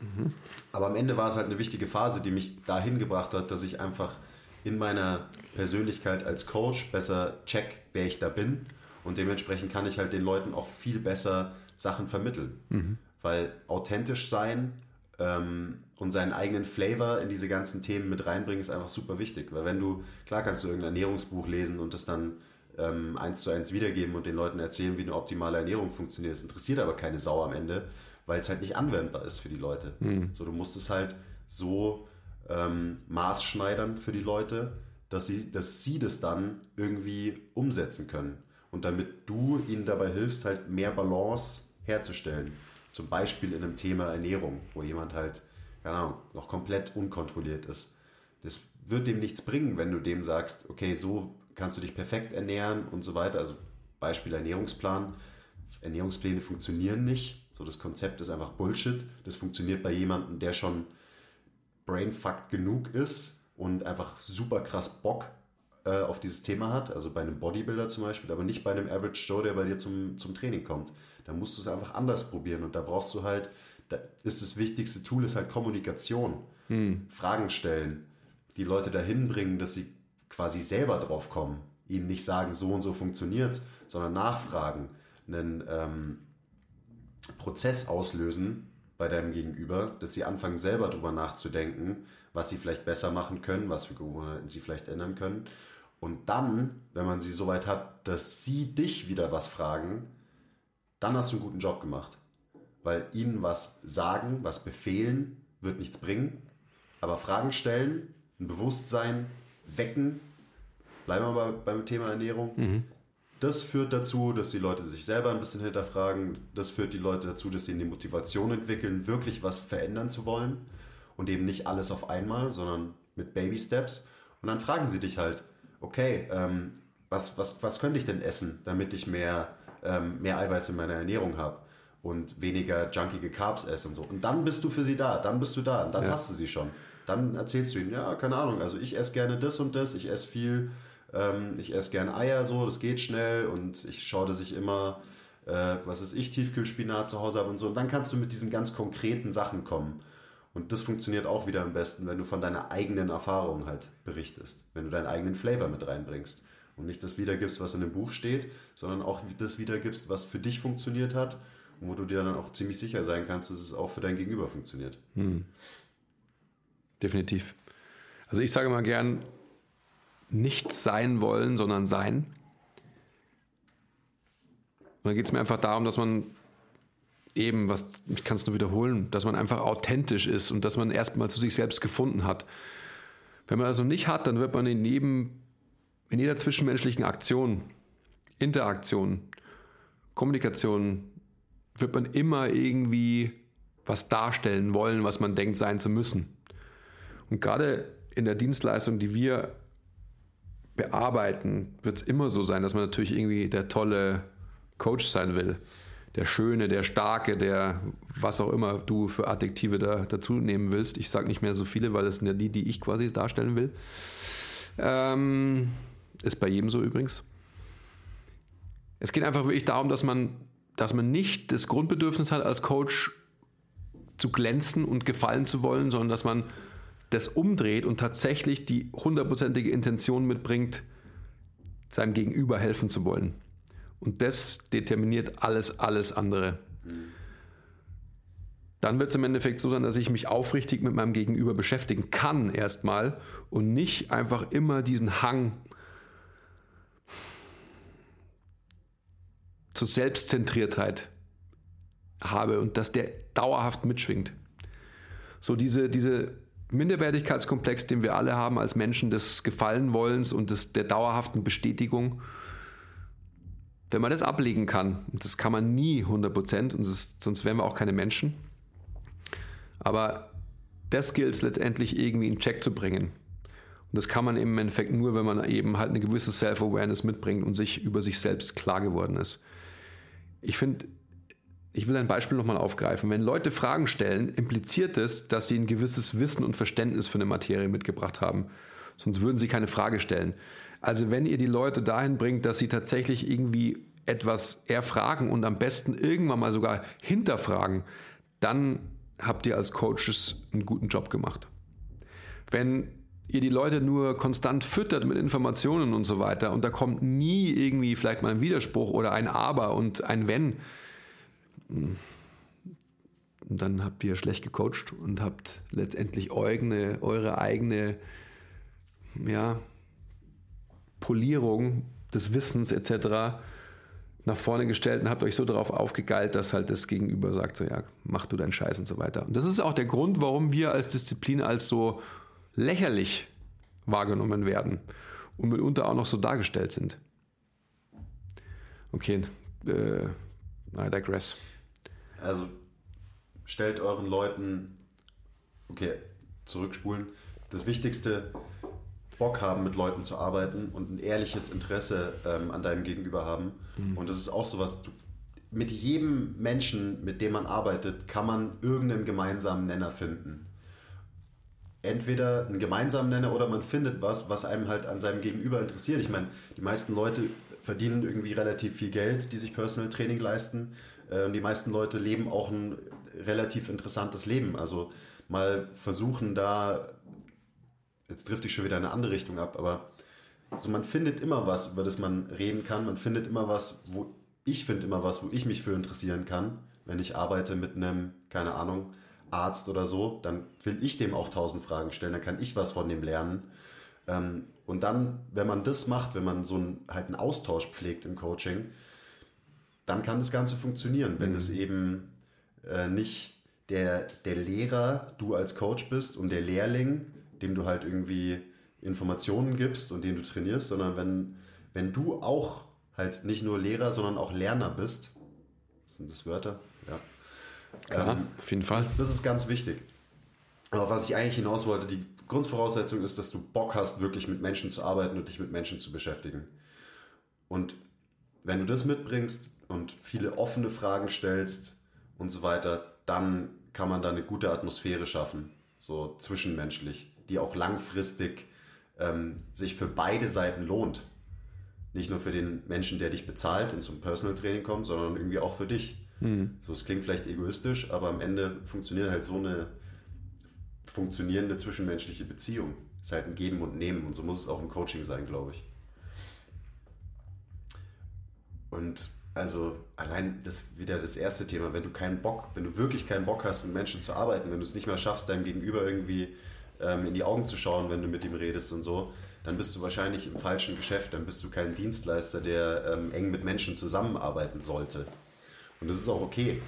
[0.00, 0.32] Mhm.
[0.72, 3.62] Aber am Ende war es halt eine wichtige Phase, die mich dahin gebracht hat, dass
[3.62, 4.16] ich einfach
[4.64, 8.66] in meiner Persönlichkeit als Coach besser check, wer ich da bin.
[9.04, 12.60] Und dementsprechend kann ich halt den Leuten auch viel besser Sachen vermitteln.
[12.68, 12.98] Mhm.
[13.22, 14.72] Weil authentisch sein
[15.18, 19.52] ähm, und seinen eigenen Flavor in diese ganzen Themen mit reinbringen, ist einfach super wichtig.
[19.52, 22.38] Weil wenn du, klar kannst du irgendein Ernährungsbuch lesen und das dann
[22.76, 26.34] ähm, eins zu eins wiedergeben und den Leuten erzählen, wie eine optimale Ernährung funktioniert.
[26.34, 27.88] Das interessiert aber keine Sau am Ende,
[28.26, 29.92] weil es halt nicht anwendbar ist für die Leute.
[30.00, 30.30] Mhm.
[30.32, 31.14] So, du musst es halt
[31.46, 32.08] so
[32.48, 34.72] ähm, maßschneidern für die Leute,
[35.08, 38.38] dass sie, dass sie das dann irgendwie umsetzen können.
[38.72, 42.50] Und damit du ihnen dabei hilfst, halt mehr Balance herzustellen.
[42.90, 45.42] Zum Beispiel in einem Thema Ernährung, wo jemand halt,
[45.82, 47.94] keine Ahnung, noch komplett unkontrolliert ist.
[48.42, 52.32] Das wird dem nichts bringen, wenn du dem sagst, okay, so kannst du dich perfekt
[52.32, 53.38] ernähren und so weiter.
[53.38, 53.54] Also
[54.00, 55.14] Beispiel Ernährungsplan.
[55.80, 57.46] Ernährungspläne funktionieren nicht.
[57.52, 59.04] So das Konzept ist einfach Bullshit.
[59.24, 60.86] Das funktioniert bei jemandem, der schon
[61.86, 65.26] brainfucked genug ist und einfach super krass Bock
[65.84, 66.92] äh, auf dieses Thema hat.
[66.92, 69.76] Also bei einem Bodybuilder zum Beispiel, aber nicht bei einem Average Joe, der bei dir
[69.76, 70.92] zum, zum Training kommt.
[71.24, 73.50] Da musst du es einfach anders probieren und da brauchst du halt,
[73.88, 76.44] da ist das wichtigste Tool ist halt Kommunikation.
[76.68, 77.06] Hm.
[77.08, 78.06] Fragen stellen,
[78.56, 79.92] die Leute dahin bringen, dass sie
[80.28, 84.88] quasi selber drauf kommen, ihnen nicht sagen, so und so funktioniert, sondern nachfragen,
[85.28, 86.18] einen ähm,
[87.38, 88.68] Prozess auslösen
[88.98, 93.68] bei deinem Gegenüber, dass sie anfangen selber darüber nachzudenken, was sie vielleicht besser machen können,
[93.68, 95.44] was für Gewohnheiten sie vielleicht ändern können.
[96.00, 100.08] Und dann, wenn man sie so weit hat, dass sie dich wieder was fragen,
[100.98, 102.18] dann hast du einen guten Job gemacht.
[102.82, 106.42] Weil ihnen was sagen, was befehlen, wird nichts bringen.
[107.00, 109.26] Aber Fragen stellen, ein Bewusstsein
[109.66, 110.20] wecken,
[111.06, 112.52] bleiben wir mal beim Thema Ernährung.
[112.56, 112.84] Mhm.
[113.40, 116.38] Das führt dazu, dass die Leute sich selber ein bisschen hinterfragen.
[116.54, 120.58] Das führt die Leute dazu, dass sie eine Motivation entwickeln, wirklich was verändern zu wollen.
[121.16, 124.06] Und eben nicht alles auf einmal, sondern mit Baby Steps.
[124.40, 125.42] Und dann fragen sie dich halt,
[125.80, 129.48] okay, ähm, was, was, was könnte ich denn essen, damit ich mehr,
[129.82, 131.58] ähm, mehr Eiweiß in meiner Ernährung habe?
[132.02, 134.02] Und weniger junkige Carbs esse und so.
[134.02, 136.10] Und dann bist du für sie da, dann bist du da und dann ja.
[136.10, 136.70] hast du sie schon.
[137.06, 140.08] Dann erzählst du ihnen, ja, keine Ahnung, also ich esse gerne das und das, ich
[140.08, 140.70] esse viel,
[141.12, 145.00] ähm, ich esse gerne Eier so, das geht schnell und ich schaue, dass ich immer,
[145.46, 147.68] äh, was ist ich, Tiefkühlspinat zu Hause habe und so.
[147.68, 150.00] Und dann kannst du mit diesen ganz konkreten Sachen kommen.
[150.54, 154.60] Und das funktioniert auch wieder am besten, wenn du von deiner eigenen Erfahrung halt berichtest,
[154.74, 156.42] wenn du deinen eigenen Flavor mit reinbringst
[156.76, 160.38] und nicht das wiedergibst, was in dem Buch steht, sondern auch das wiedergibst, was für
[160.38, 161.38] dich funktioniert hat
[161.82, 164.48] wo du dir dann auch ziemlich sicher sein kannst, dass es auch für dein Gegenüber
[164.48, 164.98] funktioniert.
[165.14, 165.44] Hm
[167.02, 167.54] definitiv.
[168.28, 169.24] Also ich sage mal gern,
[170.30, 172.26] nicht sein wollen, sondern sein.
[174.80, 176.24] Und dann geht es mir einfach darum, dass man
[177.34, 180.90] eben, was ich kann es nur wiederholen, dass man einfach authentisch ist und dass man
[180.90, 182.44] erstmal zu sich selbst gefunden hat.
[183.48, 185.30] Wenn man also nicht hat, dann wird man in jedem,
[186.08, 187.62] in jeder zwischenmenschlichen Aktion,
[188.38, 189.22] Interaktion,
[190.14, 191.10] Kommunikation,
[191.76, 193.32] wird man immer irgendwie
[193.86, 196.36] was darstellen wollen, was man denkt sein zu müssen.
[197.30, 199.54] Und gerade in der Dienstleistung, die wir
[200.76, 204.22] bearbeiten, wird es immer so sein, dass man natürlich irgendwie der tolle
[204.78, 205.56] Coach sein will.
[206.14, 207.80] Der Schöne, der Starke, der
[208.20, 210.98] was auch immer du für Adjektive da, dazu nehmen willst.
[210.98, 213.56] Ich sage nicht mehr so viele, weil das sind ja die, die ich quasi darstellen
[213.56, 213.72] will.
[214.78, 215.68] Ähm,
[216.22, 217.24] ist bei jedem so übrigens.
[219.00, 220.30] Es geht einfach wirklich darum, dass man,
[220.76, 223.12] dass man nicht das Grundbedürfnis hat, als Coach
[224.18, 226.44] zu glänzen und gefallen zu wollen, sondern dass man
[227.10, 230.82] das umdreht und tatsächlich die hundertprozentige Intention mitbringt,
[231.90, 233.34] seinem Gegenüber helfen zu wollen.
[234.00, 236.58] Und das determiniert alles, alles andere.
[238.80, 242.10] Dann wird es im Endeffekt so sein, dass ich mich aufrichtig mit meinem Gegenüber beschäftigen
[242.10, 245.52] kann erstmal und nicht einfach immer diesen Hang
[249.82, 251.08] zur Selbstzentriertheit
[252.20, 254.32] habe und dass der dauerhaft mitschwingt.
[255.40, 256.34] So diese, diese
[256.70, 262.22] Minderwertigkeitskomplex, den wir alle haben als Menschen des Gefallenwollens und des, der dauerhaften Bestätigung,
[263.90, 266.76] wenn man das ablegen kann, und das kann man nie 100 Prozent,
[267.18, 268.34] sonst wären wir auch keine Menschen,
[269.80, 270.30] aber
[270.90, 273.06] das gilt es letztendlich irgendwie in Check zu bringen.
[273.06, 277.44] Und das kann man im Endeffekt nur, wenn man eben halt eine gewisse Self-Awareness mitbringt
[277.44, 279.40] und sich über sich selbst klar geworden ist.
[280.42, 280.86] Ich finde,
[281.72, 283.08] ich will ein Beispiel nochmal aufgreifen.
[283.08, 287.24] Wenn Leute Fragen stellen, impliziert es, dass sie ein gewisses Wissen und Verständnis für eine
[287.24, 288.50] Materie mitgebracht haben.
[288.98, 290.34] Sonst würden sie keine Frage stellen.
[290.80, 295.44] Also wenn ihr die Leute dahin bringt, dass sie tatsächlich irgendwie etwas eher fragen und
[295.44, 297.84] am besten irgendwann mal sogar hinterfragen,
[298.40, 298.80] dann
[299.18, 301.46] habt ihr als Coaches einen guten Job gemacht.
[302.50, 302.88] Wenn
[303.32, 307.50] ihr die Leute nur konstant füttert mit Informationen und so weiter und da kommt nie
[307.50, 310.58] irgendwie vielleicht mal ein Widerspruch oder ein Aber und ein Wenn,
[313.52, 317.96] und dann habt ihr schlecht gecoacht und habt letztendlich eure, eure eigene
[319.26, 319.58] ja,
[321.00, 321.82] Polierung
[322.14, 323.38] des Wissens etc.
[324.26, 327.64] nach vorne gestellt und habt euch so darauf aufgegeilt, dass halt das Gegenüber sagt, so
[327.64, 329.26] ja, mach du deinen Scheiß und so weiter.
[329.26, 332.00] Und das ist auch der Grund, warum wir als Disziplin als so
[332.54, 333.26] lächerlich
[333.86, 334.80] wahrgenommen werden
[335.36, 336.98] und mitunter auch noch so dargestellt sind.
[338.92, 339.22] Okay,
[339.66, 340.04] äh,
[340.76, 341.34] I digress.
[342.20, 342.46] Also
[343.44, 344.78] stellt euren Leuten,
[345.68, 345.94] okay,
[346.44, 347.06] zurückspulen,
[347.50, 348.32] das Wichtigste,
[349.18, 353.52] Bock haben, mit Leuten zu arbeiten und ein ehrliches Interesse ähm, an deinem Gegenüber haben.
[353.76, 353.96] Mhm.
[353.96, 354.90] Und das ist auch so was, du,
[355.50, 360.46] mit jedem Menschen, mit dem man arbeitet, kann man irgendeinen gemeinsamen Nenner finden
[361.82, 366.00] entweder einen gemeinsamen Nenner oder man findet was, was einem halt an seinem Gegenüber interessiert.
[366.00, 367.22] Ich meine, die meisten Leute
[367.62, 370.76] verdienen irgendwie relativ viel Geld, die sich Personal Training leisten.
[371.10, 372.78] Ähm, die meisten Leute leben auch ein
[373.26, 374.56] relativ interessantes Leben.
[374.56, 374.92] Also
[375.28, 376.88] mal versuchen da,
[378.08, 379.90] jetzt trifft ich schon wieder in eine andere Richtung ab, aber
[380.50, 382.84] also man findet immer was, über das man reden kann.
[382.84, 384.14] Man findet immer was, wo
[384.44, 388.12] ich finde immer was, wo ich mich für interessieren kann, wenn ich arbeite mit einem,
[388.28, 388.90] keine Ahnung,
[389.32, 392.72] Arzt oder so, dann will ich dem auch tausend Fragen stellen, dann kann ich was
[392.72, 393.44] von dem lernen.
[394.06, 398.04] Ähm, und dann, wenn man das macht, wenn man so einen, halt einen Austausch pflegt
[398.04, 398.66] im Coaching,
[399.86, 401.36] dann kann das Ganze funktionieren, wenn mhm.
[401.36, 402.12] es eben
[402.68, 407.06] äh, nicht der, der Lehrer, du als Coach bist und der Lehrling,
[407.40, 408.42] dem du halt irgendwie
[408.80, 411.36] Informationen gibst und den du trainierst, sondern wenn,
[411.72, 412.64] wenn du auch
[412.96, 415.10] halt nicht nur Lehrer, sondern auch Lerner bist.
[415.96, 416.60] Sind das Wörter?
[416.88, 416.98] Ja.
[417.86, 418.82] Klar, ähm, auf jeden Fall.
[418.82, 419.82] Das, das, ist ganz wichtig.
[420.70, 424.40] Aber was ich eigentlich hinaus wollte, die Grundvoraussetzung ist, dass du Bock hast, wirklich mit
[424.40, 426.48] Menschen zu arbeiten und dich mit Menschen zu beschäftigen.
[427.48, 427.74] Und
[428.44, 431.76] wenn du das mitbringst und viele offene Fragen stellst
[432.18, 437.54] und so weiter, dann kann man da eine gute Atmosphäre schaffen, so zwischenmenschlich, die auch
[437.54, 438.46] langfristig
[438.98, 441.02] ähm, sich für beide Seiten lohnt.
[441.92, 445.38] Nicht nur für den Menschen, der dich bezahlt und zum Personal Training kommt, sondern irgendwie
[445.38, 445.98] auch für dich.
[446.22, 446.56] Mhm.
[446.60, 449.68] So, es klingt vielleicht egoistisch, aber am Ende funktioniert halt so eine
[450.84, 452.74] funktionierende zwischenmenschliche Beziehung.
[453.02, 455.26] Es ist halt ein Geben und Nehmen und so muss es auch im Coaching sein,
[455.26, 455.64] glaube ich.
[458.70, 463.06] Und also allein das wieder das erste Thema, wenn du keinen Bock, wenn du wirklich
[463.06, 465.82] keinen Bock hast, mit Menschen zu arbeiten, wenn du es nicht mehr schaffst, deinem Gegenüber
[465.82, 466.28] irgendwie
[466.80, 469.74] ähm, in die Augen zu schauen, wenn du mit ihm redest und so, dann bist
[469.74, 473.76] du wahrscheinlich im falschen Geschäft, dann bist du kein Dienstleister, der ähm, eng mit Menschen
[473.76, 475.06] zusammenarbeiten sollte.
[475.82, 476.62] Und das ist auch okay.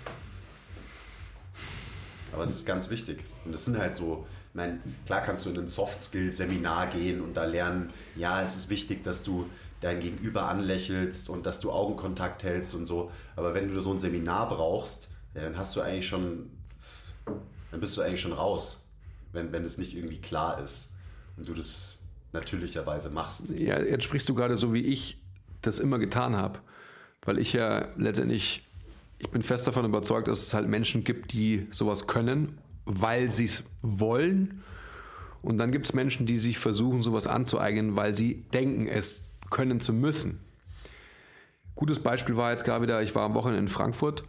[2.32, 3.22] Aber es ist ganz wichtig.
[3.44, 7.36] Und das sind halt so, ich meine, klar kannst du in ein Soft-Skill-Seminar gehen und
[7.36, 9.46] da lernen, ja, es ist wichtig, dass du
[9.80, 13.12] dein Gegenüber anlächelst und dass du Augenkontakt hältst und so.
[13.36, 16.50] Aber wenn du so ein Seminar brauchst, ja, dann hast du eigentlich schon,
[17.70, 18.84] dann bist du eigentlich schon raus,
[19.30, 20.90] wenn, wenn es nicht irgendwie klar ist
[21.36, 21.94] und du das
[22.32, 23.50] natürlicherweise machst.
[23.50, 25.22] Ja, jetzt sprichst du gerade so, wie ich
[25.62, 26.58] das immer getan habe,
[27.22, 28.66] weil ich ja letztendlich
[29.18, 33.46] ich bin fest davon überzeugt, dass es halt Menschen gibt, die sowas können, weil sie
[33.46, 34.62] es wollen.
[35.42, 39.80] Und dann gibt es Menschen, die sich versuchen, sowas anzueignen, weil sie denken, es können
[39.80, 40.40] zu müssen.
[41.76, 44.24] Gutes Beispiel war jetzt gerade wieder, ich war am Wochenende in Frankfurt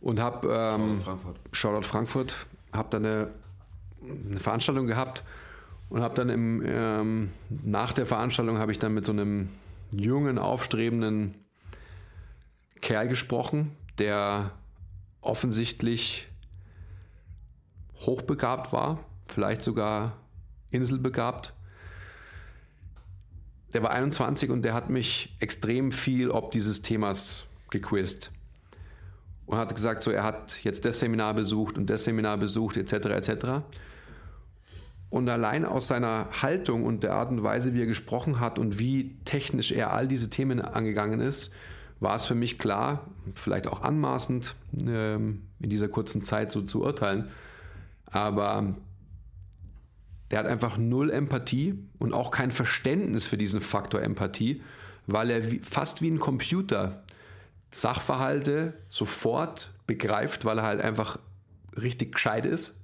[0.00, 2.36] und habe ähm, Shoutout Frankfurt, Shoutout Frankfurt
[2.72, 3.28] habe dann eine,
[4.28, 5.22] eine, Veranstaltung gehabt
[5.90, 7.30] und habe dann im, ähm,
[7.64, 9.50] nach der Veranstaltung habe ich dann mit so einem
[9.94, 11.34] jungen, aufstrebenden
[12.80, 14.52] Kerl gesprochen, der
[15.20, 16.28] offensichtlich
[18.06, 20.16] hochbegabt war, vielleicht sogar
[20.70, 21.52] inselbegabt.
[23.72, 28.30] Der war 21 und der hat mich extrem viel ob dieses Themas gequizt.
[29.46, 32.92] Und hat gesagt, so er hat jetzt das Seminar besucht und das Seminar besucht, etc.
[32.92, 33.46] etc.
[35.10, 38.78] Und allein aus seiner Haltung und der Art und Weise, wie er gesprochen hat und
[38.78, 41.52] wie technisch er all diese Themen angegangen ist,
[42.02, 46.82] war es für mich klar, vielleicht auch anmaßend ähm, in dieser kurzen Zeit so zu
[46.82, 47.30] urteilen,
[48.06, 48.74] aber
[50.30, 54.62] der hat einfach null Empathie und auch kein Verständnis für diesen Faktor Empathie,
[55.06, 57.04] weil er fast wie ein Computer
[57.70, 61.18] Sachverhalte sofort begreift, weil er halt einfach
[61.80, 62.74] richtig gescheit ist.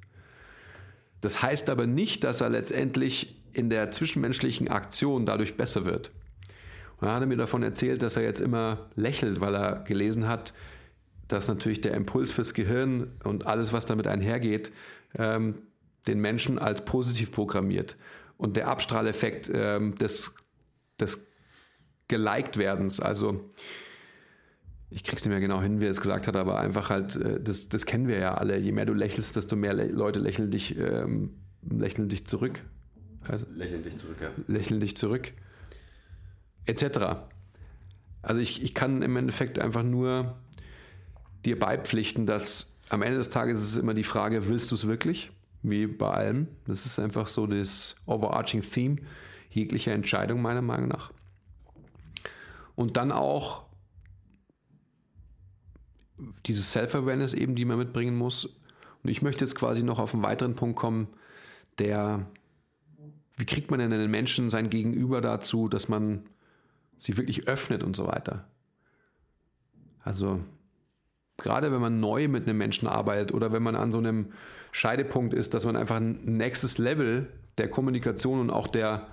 [1.21, 6.11] Das heißt aber nicht, dass er letztendlich in der zwischenmenschlichen Aktion dadurch besser wird.
[7.01, 10.27] Und dann hat er mir davon erzählt, dass er jetzt immer lächelt, weil er gelesen
[10.27, 10.53] hat,
[11.29, 14.73] dass natürlich der Impuls fürs Gehirn und alles, was damit einhergeht,
[15.17, 15.55] ähm,
[16.07, 17.97] den Menschen als positiv programmiert.
[18.37, 20.35] Und der Abstrahleffekt ähm, des,
[20.99, 21.27] des
[22.09, 23.53] geliked werdens, also
[24.91, 27.41] ich krieg's nicht mehr genau hin, wie er es gesagt hat, aber einfach halt, äh,
[27.41, 28.59] das, das kennen wir ja alle.
[28.59, 31.35] Je mehr du lächelst, desto mehr Leute lächeln dich, ähm,
[31.69, 32.61] lächeln dich zurück.
[33.27, 34.31] Also, lächeln dich zurück, ja.
[34.47, 35.33] Lächeln dich zurück.
[36.69, 36.99] Etc.
[38.21, 40.37] Also ich, ich kann im Endeffekt einfach nur
[41.45, 44.87] dir beipflichten, dass am Ende des Tages ist es immer die Frage, willst du es
[44.87, 45.31] wirklich?
[45.63, 46.49] Wie bei allem.
[46.67, 48.99] Das ist einfach so das overarching Theme
[49.51, 51.11] jeglicher Entscheidung meiner Meinung nach.
[52.75, 53.65] Und dann auch
[56.47, 58.45] dieses Self-Awareness eben, die man mitbringen muss.
[58.45, 61.09] Und ich möchte jetzt quasi noch auf einen weiteren Punkt kommen,
[61.79, 62.27] der,
[63.37, 66.25] wie kriegt man denn einen Menschen, sein Gegenüber dazu, dass man
[66.99, 68.47] sie wirklich öffnet und so weiter.
[70.05, 70.41] Also
[71.39, 74.33] gerade wenn man neu mit einem Menschen arbeitet oder wenn man an so einem
[74.73, 79.07] Scheidepunkt ist, dass man einfach ein nächstes Level der Kommunikation und auch der,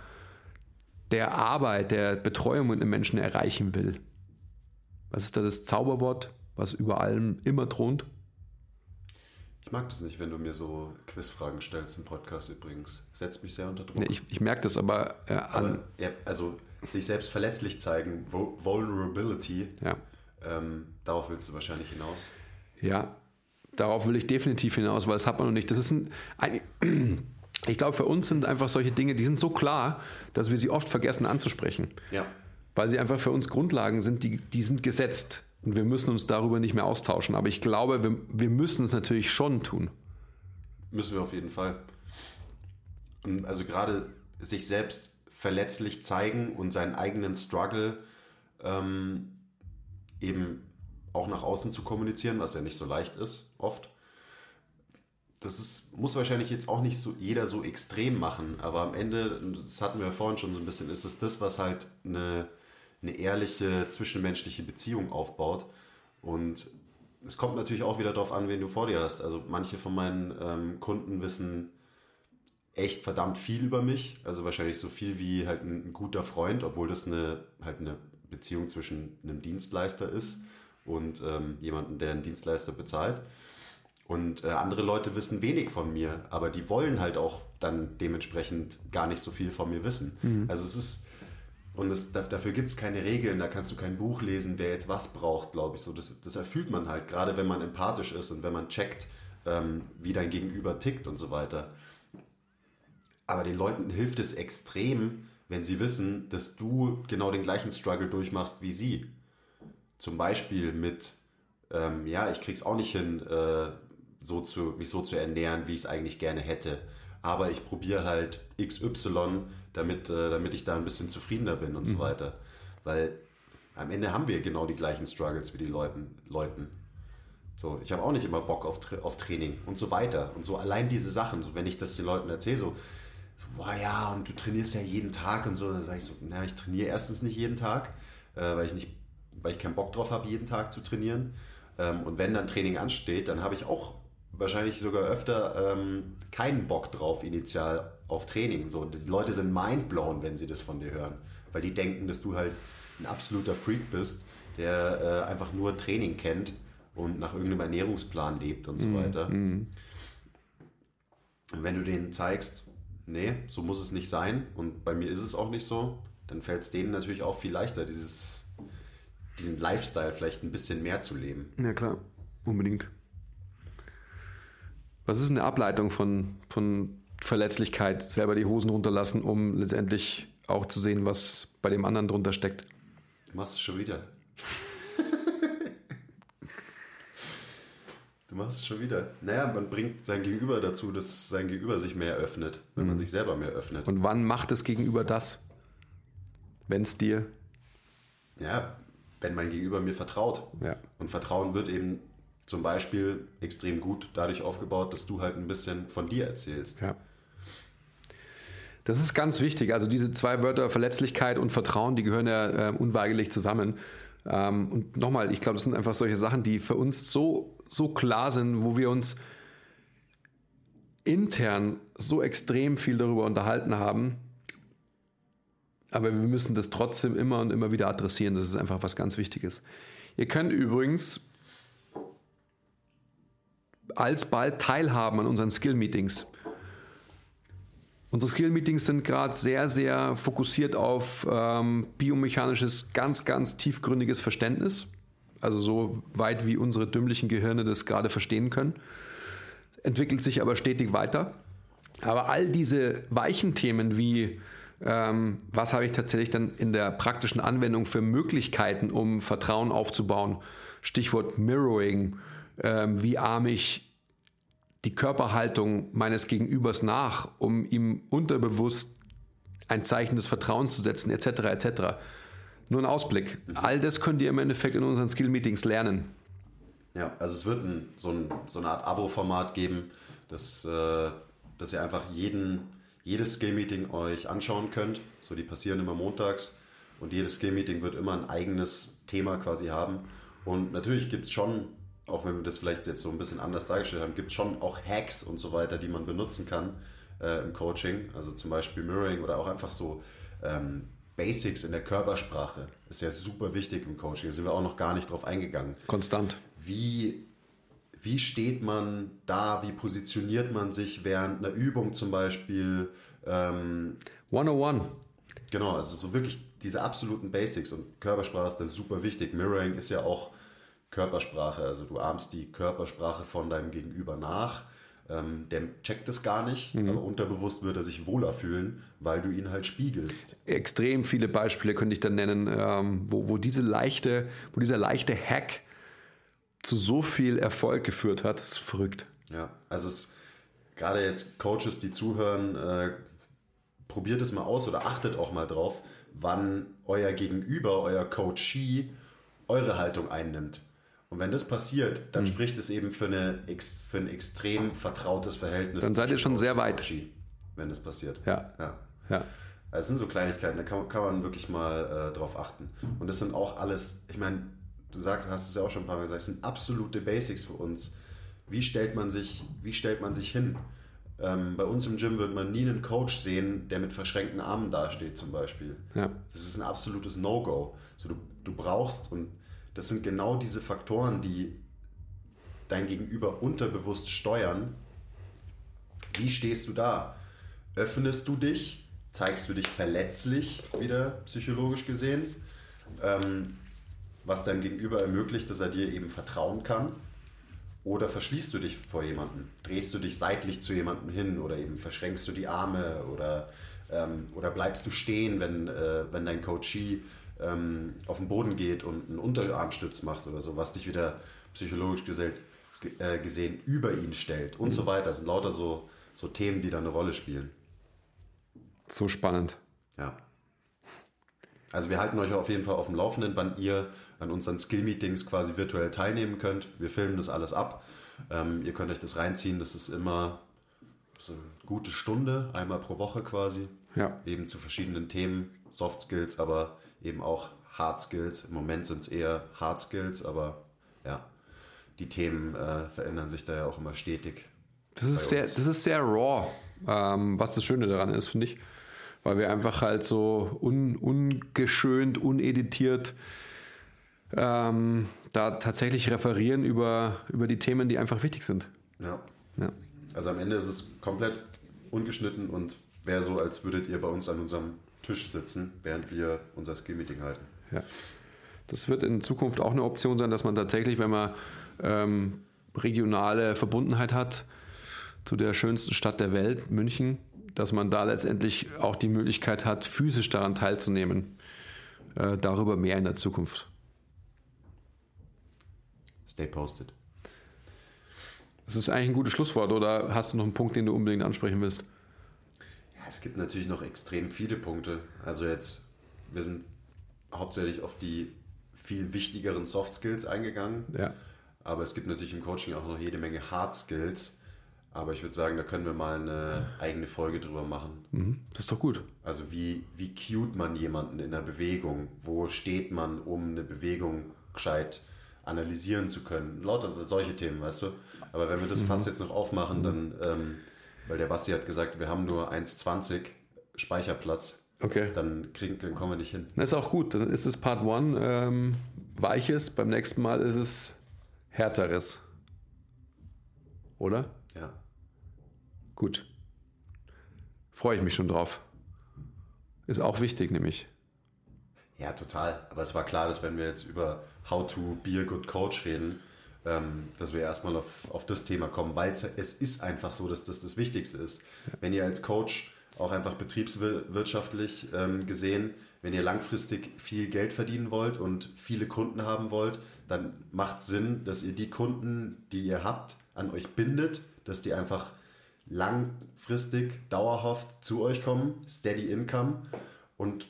[1.11, 4.01] der Arbeit, der Betreuung mit einem Menschen erreichen will.
[5.11, 6.31] Was ist da das Zauberwort?
[6.55, 8.05] was über allem immer thront?
[9.61, 13.03] Ich mag das nicht, wenn du mir so Quizfragen stellst im Podcast übrigens.
[13.13, 13.97] Setzt mich sehr unter Druck.
[13.97, 15.65] Nee, ich, ich merke das aber, äh, an.
[15.65, 16.57] Aber, ja, also
[16.87, 19.97] sich selbst verletzlich zeigen, Vulnerability, ja.
[20.43, 22.25] ähm, darauf willst du wahrscheinlich hinaus.
[22.81, 23.15] Ja,
[23.75, 25.69] darauf will ich definitiv hinaus, weil das hat man noch nicht.
[25.71, 26.61] Das ist ein, ein
[27.67, 30.01] ich glaube, für uns sind einfach solche Dinge, die sind so klar,
[30.33, 31.89] dass wir sie oft vergessen anzusprechen.
[32.11, 32.25] Ja.
[32.75, 35.43] Weil sie einfach für uns Grundlagen sind, die, die sind gesetzt.
[35.63, 37.33] Und wir müssen uns darüber nicht mehr austauschen.
[37.35, 39.89] Aber ich glaube, wir, wir müssen es natürlich schon tun.
[40.91, 41.79] Müssen wir auf jeden Fall.
[43.23, 44.09] Und also gerade
[44.39, 47.99] sich selbst verletzlich zeigen und seinen eigenen Struggle
[48.63, 49.33] ähm,
[50.21, 50.63] eben
[51.13, 53.89] auch nach außen zu kommunizieren, was ja nicht so leicht ist, oft.
[55.39, 59.39] Das ist, muss wahrscheinlich jetzt auch nicht so jeder so extrem machen, aber am Ende,
[59.63, 62.47] das hatten wir vorhin schon so ein bisschen, ist es das, was halt eine
[63.07, 65.65] eine ehrliche zwischenmenschliche Beziehung aufbaut.
[66.21, 66.67] Und
[67.25, 69.21] es kommt natürlich auch wieder darauf an, wen du vor dir hast.
[69.21, 71.71] Also manche von meinen ähm, Kunden wissen
[72.75, 74.17] echt verdammt viel über mich.
[74.23, 77.97] Also wahrscheinlich so viel wie halt ein, ein guter Freund, obwohl das eine halt eine
[78.29, 80.39] Beziehung zwischen einem Dienstleister ist
[80.83, 83.21] und ähm, jemandem, der einen Dienstleister bezahlt.
[84.07, 88.77] Und äh, andere Leute wissen wenig von mir, aber die wollen halt auch dann dementsprechend
[88.91, 90.17] gar nicht so viel von mir wissen.
[90.21, 90.45] Mhm.
[90.47, 90.99] Also es ist
[91.75, 94.87] und das, dafür gibt es keine Regeln, da kannst du kein Buch lesen, wer jetzt
[94.87, 95.81] was braucht, glaube ich.
[95.81, 99.07] So, das, das erfüllt man halt, gerade wenn man empathisch ist und wenn man checkt,
[99.45, 101.73] ähm, wie dein Gegenüber tickt und so weiter.
[103.27, 108.07] Aber den Leuten hilft es extrem, wenn sie wissen, dass du genau den gleichen Struggle
[108.07, 109.05] durchmachst wie sie.
[109.97, 111.13] Zum Beispiel mit,
[111.71, 113.71] ähm, ja, ich krieg's auch nicht hin, äh,
[114.21, 116.79] so zu, mich so zu ernähren, wie ich es eigentlich gerne hätte
[117.25, 119.41] aber ich probiere halt XY,
[119.73, 121.93] damit, äh, damit ich da ein bisschen zufriedener bin und mhm.
[121.93, 122.33] so weiter.
[122.83, 123.17] Weil
[123.75, 126.19] am Ende haben wir genau die gleichen Struggles wie die Leuten.
[126.29, 126.69] Leuten.
[127.55, 130.33] So, ich habe auch nicht immer Bock auf, auf Training und so weiter.
[130.35, 132.75] Und so allein diese Sachen, so wenn ich das den Leuten erzähle, so,
[133.37, 136.13] so boah ja, und du trainierst ja jeden Tag und so, dann sage ich so,
[136.21, 137.93] na, ich trainiere erstens nicht jeden Tag,
[138.35, 138.95] äh, weil ich nicht,
[139.41, 141.33] weil ich keinen Bock drauf habe, jeden Tag zu trainieren.
[141.77, 143.95] Ähm, und wenn dann Training ansteht, dann habe ich auch
[144.31, 148.69] wahrscheinlich sogar öfter ähm, keinen Bock drauf initial auf Training.
[148.69, 151.15] So, die Leute sind mindblown, wenn sie das von dir hören,
[151.51, 152.53] weil die denken, dass du halt
[152.99, 154.25] ein absoluter Freak bist,
[154.57, 156.53] der äh, einfach nur Training kennt
[156.93, 159.29] und nach irgendeinem Ernährungsplan lebt und so mm, weiter.
[159.29, 159.67] Mm.
[161.51, 162.63] Und wenn du denen zeigst,
[163.05, 166.41] nee, so muss es nicht sein und bei mir ist es auch nicht so, dann
[166.41, 168.27] fällt es denen natürlich auch viel leichter, dieses,
[169.39, 171.53] diesen Lifestyle vielleicht ein bisschen mehr zu leben.
[171.59, 171.97] Ja klar,
[172.45, 172.89] unbedingt.
[175.05, 180.79] Was ist eine Ableitung von, von Verletzlichkeit, selber die Hosen runterlassen, um letztendlich auch zu
[180.79, 182.65] sehen, was bei dem anderen drunter steckt?
[183.31, 184.03] Du machst es schon wieder.
[188.35, 189.11] Du machst es schon wieder.
[189.21, 192.91] Naja, man bringt sein Gegenüber dazu, dass sein Gegenüber sich mehr öffnet, wenn mhm.
[192.91, 193.87] man sich selber mehr öffnet.
[193.87, 195.39] Und wann macht das Gegenüber das?
[196.67, 197.25] Wenn es dir.
[198.39, 198.75] Ja,
[199.21, 200.47] wenn mein Gegenüber mir vertraut.
[200.61, 200.75] Ja.
[200.99, 201.99] Und Vertrauen wird eben
[202.45, 206.81] zum Beispiel extrem gut dadurch aufgebaut, dass du halt ein bisschen von dir erzählst.
[206.81, 206.95] Ja.
[208.83, 209.73] Das ist ganz wichtig.
[209.73, 213.79] Also diese zwei Wörter Verletzlichkeit und Vertrauen, die gehören ja äh, unweigerlich zusammen.
[214.25, 217.89] Ähm, und nochmal, ich glaube, das sind einfach solche Sachen, die für uns so, so
[217.89, 219.15] klar sind, wo wir uns
[221.03, 224.17] intern so extrem viel darüber unterhalten haben.
[225.91, 228.35] aber wir müssen das trotzdem immer und immer wieder adressieren.
[228.35, 229.61] Das ist einfach was ganz Wichtiges.
[230.17, 231.29] Ihr könnt übrigens
[233.95, 236.27] alsbald teilhaben an unseren Skill-Meetings.
[238.15, 244.87] Unsere Skill-Meetings sind gerade sehr, sehr fokussiert auf ähm, biomechanisches, ganz, ganz tiefgründiges Verständnis.
[245.41, 248.75] Also so weit, wie unsere dümmlichen Gehirne das gerade verstehen können.
[249.83, 251.33] Entwickelt sich aber stetig weiter.
[251.99, 254.39] Aber all diese weichen Themen wie
[254.81, 260.37] ähm, was habe ich tatsächlich dann in der praktischen Anwendung für Möglichkeiten, um Vertrauen aufzubauen,
[260.81, 262.15] Stichwort Mirroring,
[262.63, 263.84] ähm, wie arme ich
[264.85, 268.95] die Körperhaltung meines Gegenübers nach, um ihm unterbewusst
[269.67, 271.27] ein Zeichen des Vertrauens zu setzen, etc.
[271.27, 271.81] etc.
[272.69, 273.39] Nur ein Ausblick.
[273.55, 276.05] All das könnt ihr im Endeffekt in unseren Skill-Meetings lernen.
[276.93, 279.91] Ja, also es wird ein, so, ein, so eine Art Abo-Format geben,
[280.29, 281.09] dass, äh,
[281.57, 282.61] dass ihr einfach jeden,
[283.03, 285.01] jedes Skill-Meeting euch anschauen könnt.
[285.19, 286.55] So, die passieren immer montags
[286.99, 289.99] und jedes Skill-Meeting wird immer ein eigenes Thema quasi haben.
[290.45, 291.65] Und natürlich gibt es schon
[292.07, 294.61] auch wenn wir das vielleicht jetzt so ein bisschen anders dargestellt haben, gibt es schon
[294.61, 296.75] auch Hacks und so weiter, die man benutzen kann
[297.19, 298.09] äh, im Coaching.
[298.13, 300.03] Also zum Beispiel Mirroring oder auch einfach so
[300.43, 302.67] ähm, Basics in der Körpersprache.
[302.89, 304.29] Ist ja super wichtig im Coaching.
[304.29, 305.75] Da sind wir auch noch gar nicht drauf eingegangen.
[305.87, 306.37] Konstant.
[306.63, 307.25] Wie,
[308.01, 309.63] wie steht man da?
[309.63, 312.89] Wie positioniert man sich während einer Übung zum Beispiel?
[313.25, 313.97] Ähm,
[314.31, 314.83] 101.
[315.51, 319.33] Genau, also so wirklich diese absoluten Basics und Körpersprache ist da super wichtig.
[319.33, 320.31] Mirroring ist ja auch
[320.95, 321.63] Körpersprache.
[321.63, 324.63] Also du ahmst die Körpersprache von deinem Gegenüber nach.
[325.07, 326.89] Ähm, der checkt es gar nicht, mhm.
[326.89, 330.35] aber unterbewusst wird er sich wohler fühlen, weil du ihn halt spiegelst.
[330.45, 335.15] Extrem viele Beispiele könnte ich dann nennen, ähm, wo, wo, diese leichte, wo dieser leichte
[335.15, 335.59] Hack
[336.63, 338.39] zu so viel Erfolg geführt hat.
[338.39, 339.05] Das ist verrückt.
[339.31, 340.09] Ja, also es,
[340.75, 342.91] gerade jetzt Coaches, die zuhören, äh,
[343.87, 345.81] probiert es mal aus oder achtet auch mal drauf,
[346.13, 348.89] wann euer Gegenüber, euer Coachee,
[349.47, 350.61] eure Haltung einnimmt.
[351.09, 352.27] Und wenn das passiert, dann mhm.
[352.27, 353.43] spricht es eben für, eine,
[353.89, 355.83] für ein extrem vertrautes Verhältnis.
[355.83, 356.81] Dann seid ihr schon sehr weit.
[357.55, 358.19] Wenn das passiert.
[358.25, 358.53] Ja.
[358.59, 358.77] ja.
[359.09, 359.25] ja.
[359.71, 362.69] Es sind so Kleinigkeiten, da kann, kann man wirklich mal äh, drauf achten.
[362.99, 364.43] Und das sind auch alles, ich meine,
[364.91, 367.43] du sagst, hast es ja auch schon ein paar Mal gesagt, es sind absolute Basics
[367.43, 367.93] für uns.
[368.47, 370.57] Wie stellt man sich, wie stellt man sich hin?
[371.19, 374.69] Ähm, bei uns im Gym wird man nie einen Coach sehen, der mit verschränkten Armen
[374.69, 375.77] dasteht, zum Beispiel.
[375.93, 376.11] Ja.
[376.33, 377.75] Das ist ein absolutes No-Go.
[377.95, 379.29] So, du, du brauchst, und
[379.75, 381.53] das sind genau diese Faktoren, die
[382.67, 384.73] dein Gegenüber unterbewusst steuern.
[386.17, 387.15] Wie stehst du da?
[387.75, 388.87] Öffnest du dich?
[389.11, 392.35] Zeigst du dich verletzlich, wieder psychologisch gesehen?
[393.03, 393.57] Ähm,
[394.23, 396.93] was deinem Gegenüber ermöglicht, dass er dir eben vertrauen kann?
[397.83, 399.49] Oder verschließt du dich vor jemandem?
[399.63, 403.49] Drehst du dich seitlich zu jemandem hin oder eben verschränkst du die Arme oder,
[403.91, 407.03] ähm, oder bleibst du stehen, wenn, äh, wenn dein Coachee
[407.39, 411.21] ähm, auf den Boden geht und einen Unterarmstütz macht oder so, was dich wieder
[411.53, 412.33] psychologisch gesehen,
[412.99, 414.73] äh, gesehen über ihn stellt und mhm.
[414.73, 415.05] so weiter.
[415.05, 417.51] Das sind lauter so, so Themen, die da eine Rolle spielen.
[418.89, 419.57] So spannend.
[419.97, 420.15] Ja.
[421.71, 425.25] Also wir halten euch auf jeden Fall auf dem Laufenden, wann ihr an unseren Skill-Meetings
[425.25, 426.69] quasi virtuell teilnehmen könnt.
[426.79, 427.83] Wir filmen das alles ab.
[428.29, 429.59] Ähm, ihr könnt euch das reinziehen.
[429.59, 430.39] Das ist immer
[431.19, 433.67] so eine gute Stunde, einmal pro Woche quasi.
[433.95, 434.21] Ja.
[434.25, 438.45] Eben zu verschiedenen Themen, Soft Skills, aber eben auch Hard Skills.
[438.45, 440.61] Im Moment sind es eher Hard Skills, aber
[441.03, 441.25] ja,
[441.99, 444.45] die Themen äh, verändern sich da ja auch immer stetig.
[444.95, 446.47] Das ist, sehr, das ist sehr raw,
[446.87, 448.57] ähm, was das Schöne daran ist, finde ich.
[449.23, 453.13] Weil wir einfach halt so un, ungeschönt, uneditiert
[454.35, 458.67] ähm, da tatsächlich referieren über, über die Themen, die einfach wichtig sind.
[458.99, 459.19] Ja.
[459.57, 459.71] ja.
[460.13, 461.33] Also am Ende ist es komplett
[461.91, 464.75] ungeschnitten und wäre so, als würdet ihr bei uns an unserem
[465.05, 467.45] Tisch sitzen, während wir unser Skill-Meeting halten.
[467.71, 467.83] Ja.
[468.67, 471.35] Das wird in Zukunft auch eine Option sein, dass man tatsächlich, wenn man
[471.81, 472.41] ähm,
[472.75, 474.45] regionale Verbundenheit hat
[475.23, 477.19] zu der schönsten Stadt der Welt, München,
[477.53, 481.37] dass man da letztendlich auch die Möglichkeit hat, physisch daran teilzunehmen.
[482.15, 483.69] Äh, darüber mehr in der Zukunft.
[486.27, 486.93] Stay posted.
[488.65, 491.23] Das ist eigentlich ein gutes Schlusswort, oder hast du noch einen Punkt, den du unbedingt
[491.23, 491.83] ansprechen willst?
[493.07, 494.99] Es gibt natürlich noch extrem viele Punkte.
[495.23, 495.83] Also jetzt,
[496.31, 496.65] wir sind
[497.33, 498.31] hauptsächlich auf die
[498.73, 500.85] viel wichtigeren Soft Skills eingegangen.
[500.97, 501.13] Ja.
[501.63, 504.33] Aber es gibt natürlich im Coaching auch noch jede Menge Hard Skills.
[504.93, 508.05] Aber ich würde sagen, da können wir mal eine eigene Folge drüber machen.
[508.11, 509.03] Mhm, das ist doch gut.
[509.25, 512.07] Also wie, wie cute man jemanden in der Bewegung?
[512.23, 515.01] Wo steht man, um eine Bewegung gescheit
[515.43, 516.63] analysieren zu können?
[516.63, 517.91] Lauter solche Themen, weißt du?
[518.31, 518.87] Aber wenn wir das mhm.
[518.87, 520.55] Fass jetzt noch aufmachen, dann, ähm,
[521.07, 523.25] weil der Basti hat gesagt, wir haben nur 1,20
[523.75, 524.61] Speicherplatz.
[524.81, 525.11] Okay.
[525.13, 526.47] Dann, kriegen, dann kommen wir nicht hin.
[526.55, 527.13] Das ist auch gut.
[527.13, 528.75] Dann ist es Part 1 ähm,
[529.15, 530.93] weiches, beim nächsten Mal ist es
[531.49, 532.19] härteres.
[533.97, 534.25] Oder?
[534.55, 534.73] Ja.
[535.95, 536.25] Gut.
[537.71, 538.59] Freue ich mich schon drauf.
[539.87, 540.87] Ist auch wichtig, nämlich.
[541.97, 542.67] Ja, total.
[542.69, 545.85] Aber es war klar, dass wenn wir jetzt über How to be a good coach
[545.85, 546.19] reden,
[546.65, 550.43] ähm, dass wir erstmal auf, auf das Thema kommen, weil es ist einfach so, dass
[550.43, 551.41] das das Wichtigste ist.
[551.79, 557.91] Wenn ihr als Coach auch einfach betriebswirtschaftlich ähm, gesehen, wenn ihr langfristig viel Geld verdienen
[557.91, 562.83] wollt und viele Kunden haben wollt, dann macht Sinn, dass ihr die Kunden, die ihr
[562.83, 565.11] habt, an euch bindet, dass die einfach
[565.65, 569.63] langfristig, dauerhaft zu euch kommen, steady income.
[570.15, 570.47] Und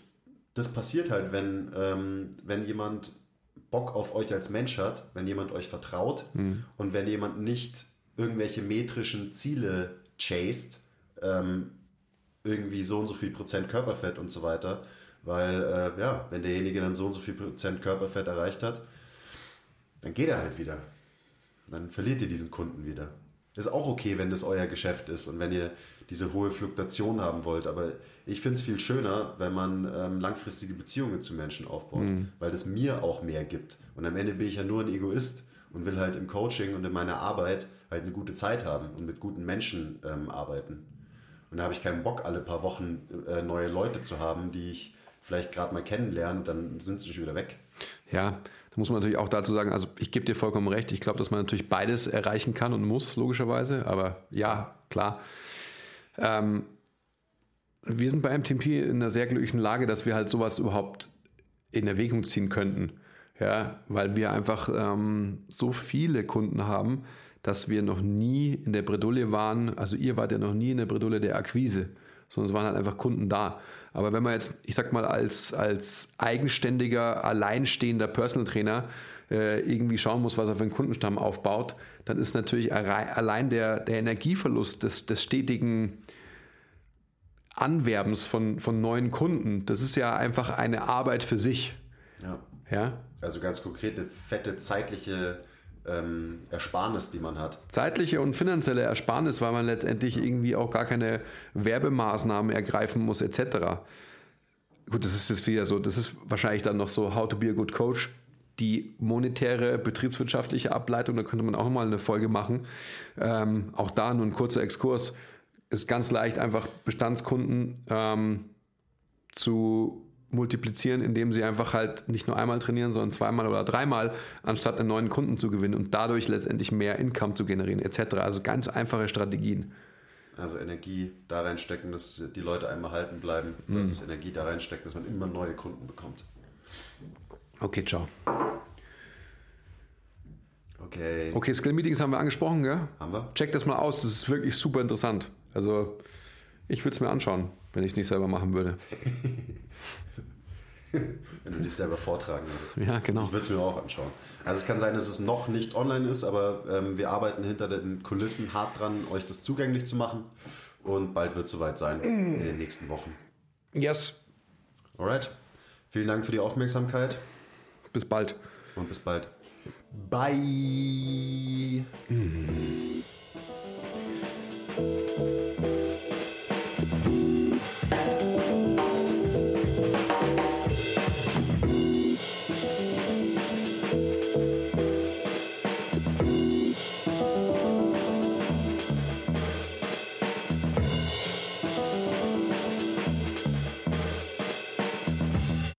[0.53, 3.11] das passiert halt, wenn, ähm, wenn jemand
[3.71, 6.63] Bock auf euch als Mensch hat, wenn jemand euch vertraut Mhm.
[6.77, 7.85] und wenn jemand nicht
[8.17, 10.79] irgendwelche metrischen Ziele chased,
[11.21, 11.71] ähm,
[12.43, 14.83] irgendwie so und so viel Prozent Körperfett und so weiter,
[15.23, 18.81] weil äh, ja, wenn derjenige dann so und so viel Prozent Körperfett erreicht hat,
[20.01, 20.77] dann geht er halt wieder.
[21.67, 23.09] Dann verliert ihr diesen Kunden wieder.
[23.55, 25.71] Ist auch okay, wenn das euer Geschäft ist und wenn ihr
[26.09, 27.67] diese hohe Fluktuation haben wollt.
[27.67, 27.93] Aber
[28.25, 32.01] ich finde es viel schöner, wenn man ähm, langfristige Beziehungen zu Menschen aufbaut,
[32.39, 33.77] weil das mir auch mehr gibt.
[33.95, 36.83] Und am Ende bin ich ja nur ein Egoist und will halt im Coaching und
[36.85, 40.85] in meiner Arbeit halt eine gute Zeit haben und mit guten Menschen ähm, arbeiten.
[41.51, 44.71] Und da habe ich keinen Bock, alle paar Wochen äh, neue Leute zu haben, die
[44.71, 44.95] ich
[45.25, 47.57] vielleicht gerade mal kennenlerne und dann sind sie schon wieder weg.
[48.11, 50.99] Ja, da muss man natürlich auch dazu sagen, also ich gebe dir vollkommen recht, ich
[50.99, 55.19] glaube, dass man natürlich beides erreichen kann und muss, logischerweise, aber ja, klar.
[56.19, 56.65] Ähm,
[57.81, 61.09] wir sind bei MTP in einer sehr glücklichen Lage, dass wir halt sowas überhaupt
[61.71, 62.93] in Erwägung ziehen könnten.
[63.39, 67.03] Ja, weil wir einfach ähm, so viele Kunden haben,
[67.41, 69.75] dass wir noch nie in der Bredouille waren.
[69.77, 71.89] Also ihr wart ja noch nie in der Bredouille der Akquise,
[72.35, 73.59] sondern es waren halt einfach Kunden da.
[73.93, 78.89] Aber wenn man jetzt, ich sag mal, als, als eigenständiger, alleinstehender Personal Trainer
[79.31, 83.79] äh, irgendwie schauen muss, was er für einen Kundenstamm aufbaut, dann ist natürlich allein der,
[83.79, 86.03] der Energieverlust des, des stetigen
[87.55, 91.73] Anwerbens von, von neuen Kunden, das ist ja einfach eine Arbeit für sich.
[92.21, 92.39] Ja.
[92.69, 92.93] Ja?
[93.21, 95.39] Also ganz konkret eine fette zeitliche
[95.87, 97.59] ähm, Ersparnis, die man hat.
[97.69, 101.21] Zeitliche und finanzielle Ersparnis, weil man letztendlich irgendwie auch gar keine
[101.53, 103.79] Werbemaßnahmen ergreifen muss, etc.
[104.89, 107.49] Gut, das ist jetzt wieder so, das ist wahrscheinlich dann noch so How to be
[107.49, 108.09] a good coach.
[108.59, 112.65] Die monetäre, betriebswirtschaftliche Ableitung, da könnte man auch mal eine Folge machen.
[113.19, 115.13] Ähm, auch da nur ein kurzer Exkurs.
[115.69, 118.45] Ist ganz leicht, einfach Bestandskunden ähm,
[119.33, 120.04] zu
[120.35, 124.13] multiplizieren, indem sie einfach halt nicht nur einmal trainieren, sondern zweimal oder dreimal,
[124.43, 128.15] anstatt einen neuen Kunden zu gewinnen und dadurch letztendlich mehr Income zu generieren, etc.
[128.15, 129.71] Also ganz einfache Strategien.
[130.37, 133.75] Also Energie da reinstecken, dass die Leute einmal halten bleiben, Mhm.
[133.77, 136.23] dass es Energie da reinsteckt, dass man immer neue Kunden bekommt.
[137.61, 138.07] Okay, ciao.
[140.83, 141.31] Okay.
[141.33, 142.79] Okay, Skill Meetings haben wir angesprochen, gell?
[142.99, 143.29] Haben wir?
[143.33, 145.29] Check das mal aus, das ist wirklich super interessant.
[145.53, 145.97] Also,
[146.67, 148.77] ich würde es mir anschauen, wenn ich es nicht selber machen würde.
[150.91, 152.77] Wenn du dich selber vortragen würdest.
[152.77, 153.25] Ja, genau.
[153.25, 154.11] Ich würde es mir auch anschauen.
[154.45, 157.67] Also es kann sein, dass es noch nicht online ist, aber ähm, wir arbeiten hinter
[157.67, 160.23] den Kulissen hart dran, euch das zugänglich zu machen.
[160.83, 163.13] Und bald wird es soweit sein, in den nächsten Wochen.
[163.73, 164.21] Yes.
[164.97, 165.29] Alright.
[165.89, 167.17] Vielen Dank für die Aufmerksamkeit.
[167.91, 168.35] Bis bald.
[168.75, 169.27] Und bis bald.
[170.09, 171.83] Bye.
[172.07, 173.03] Mhm.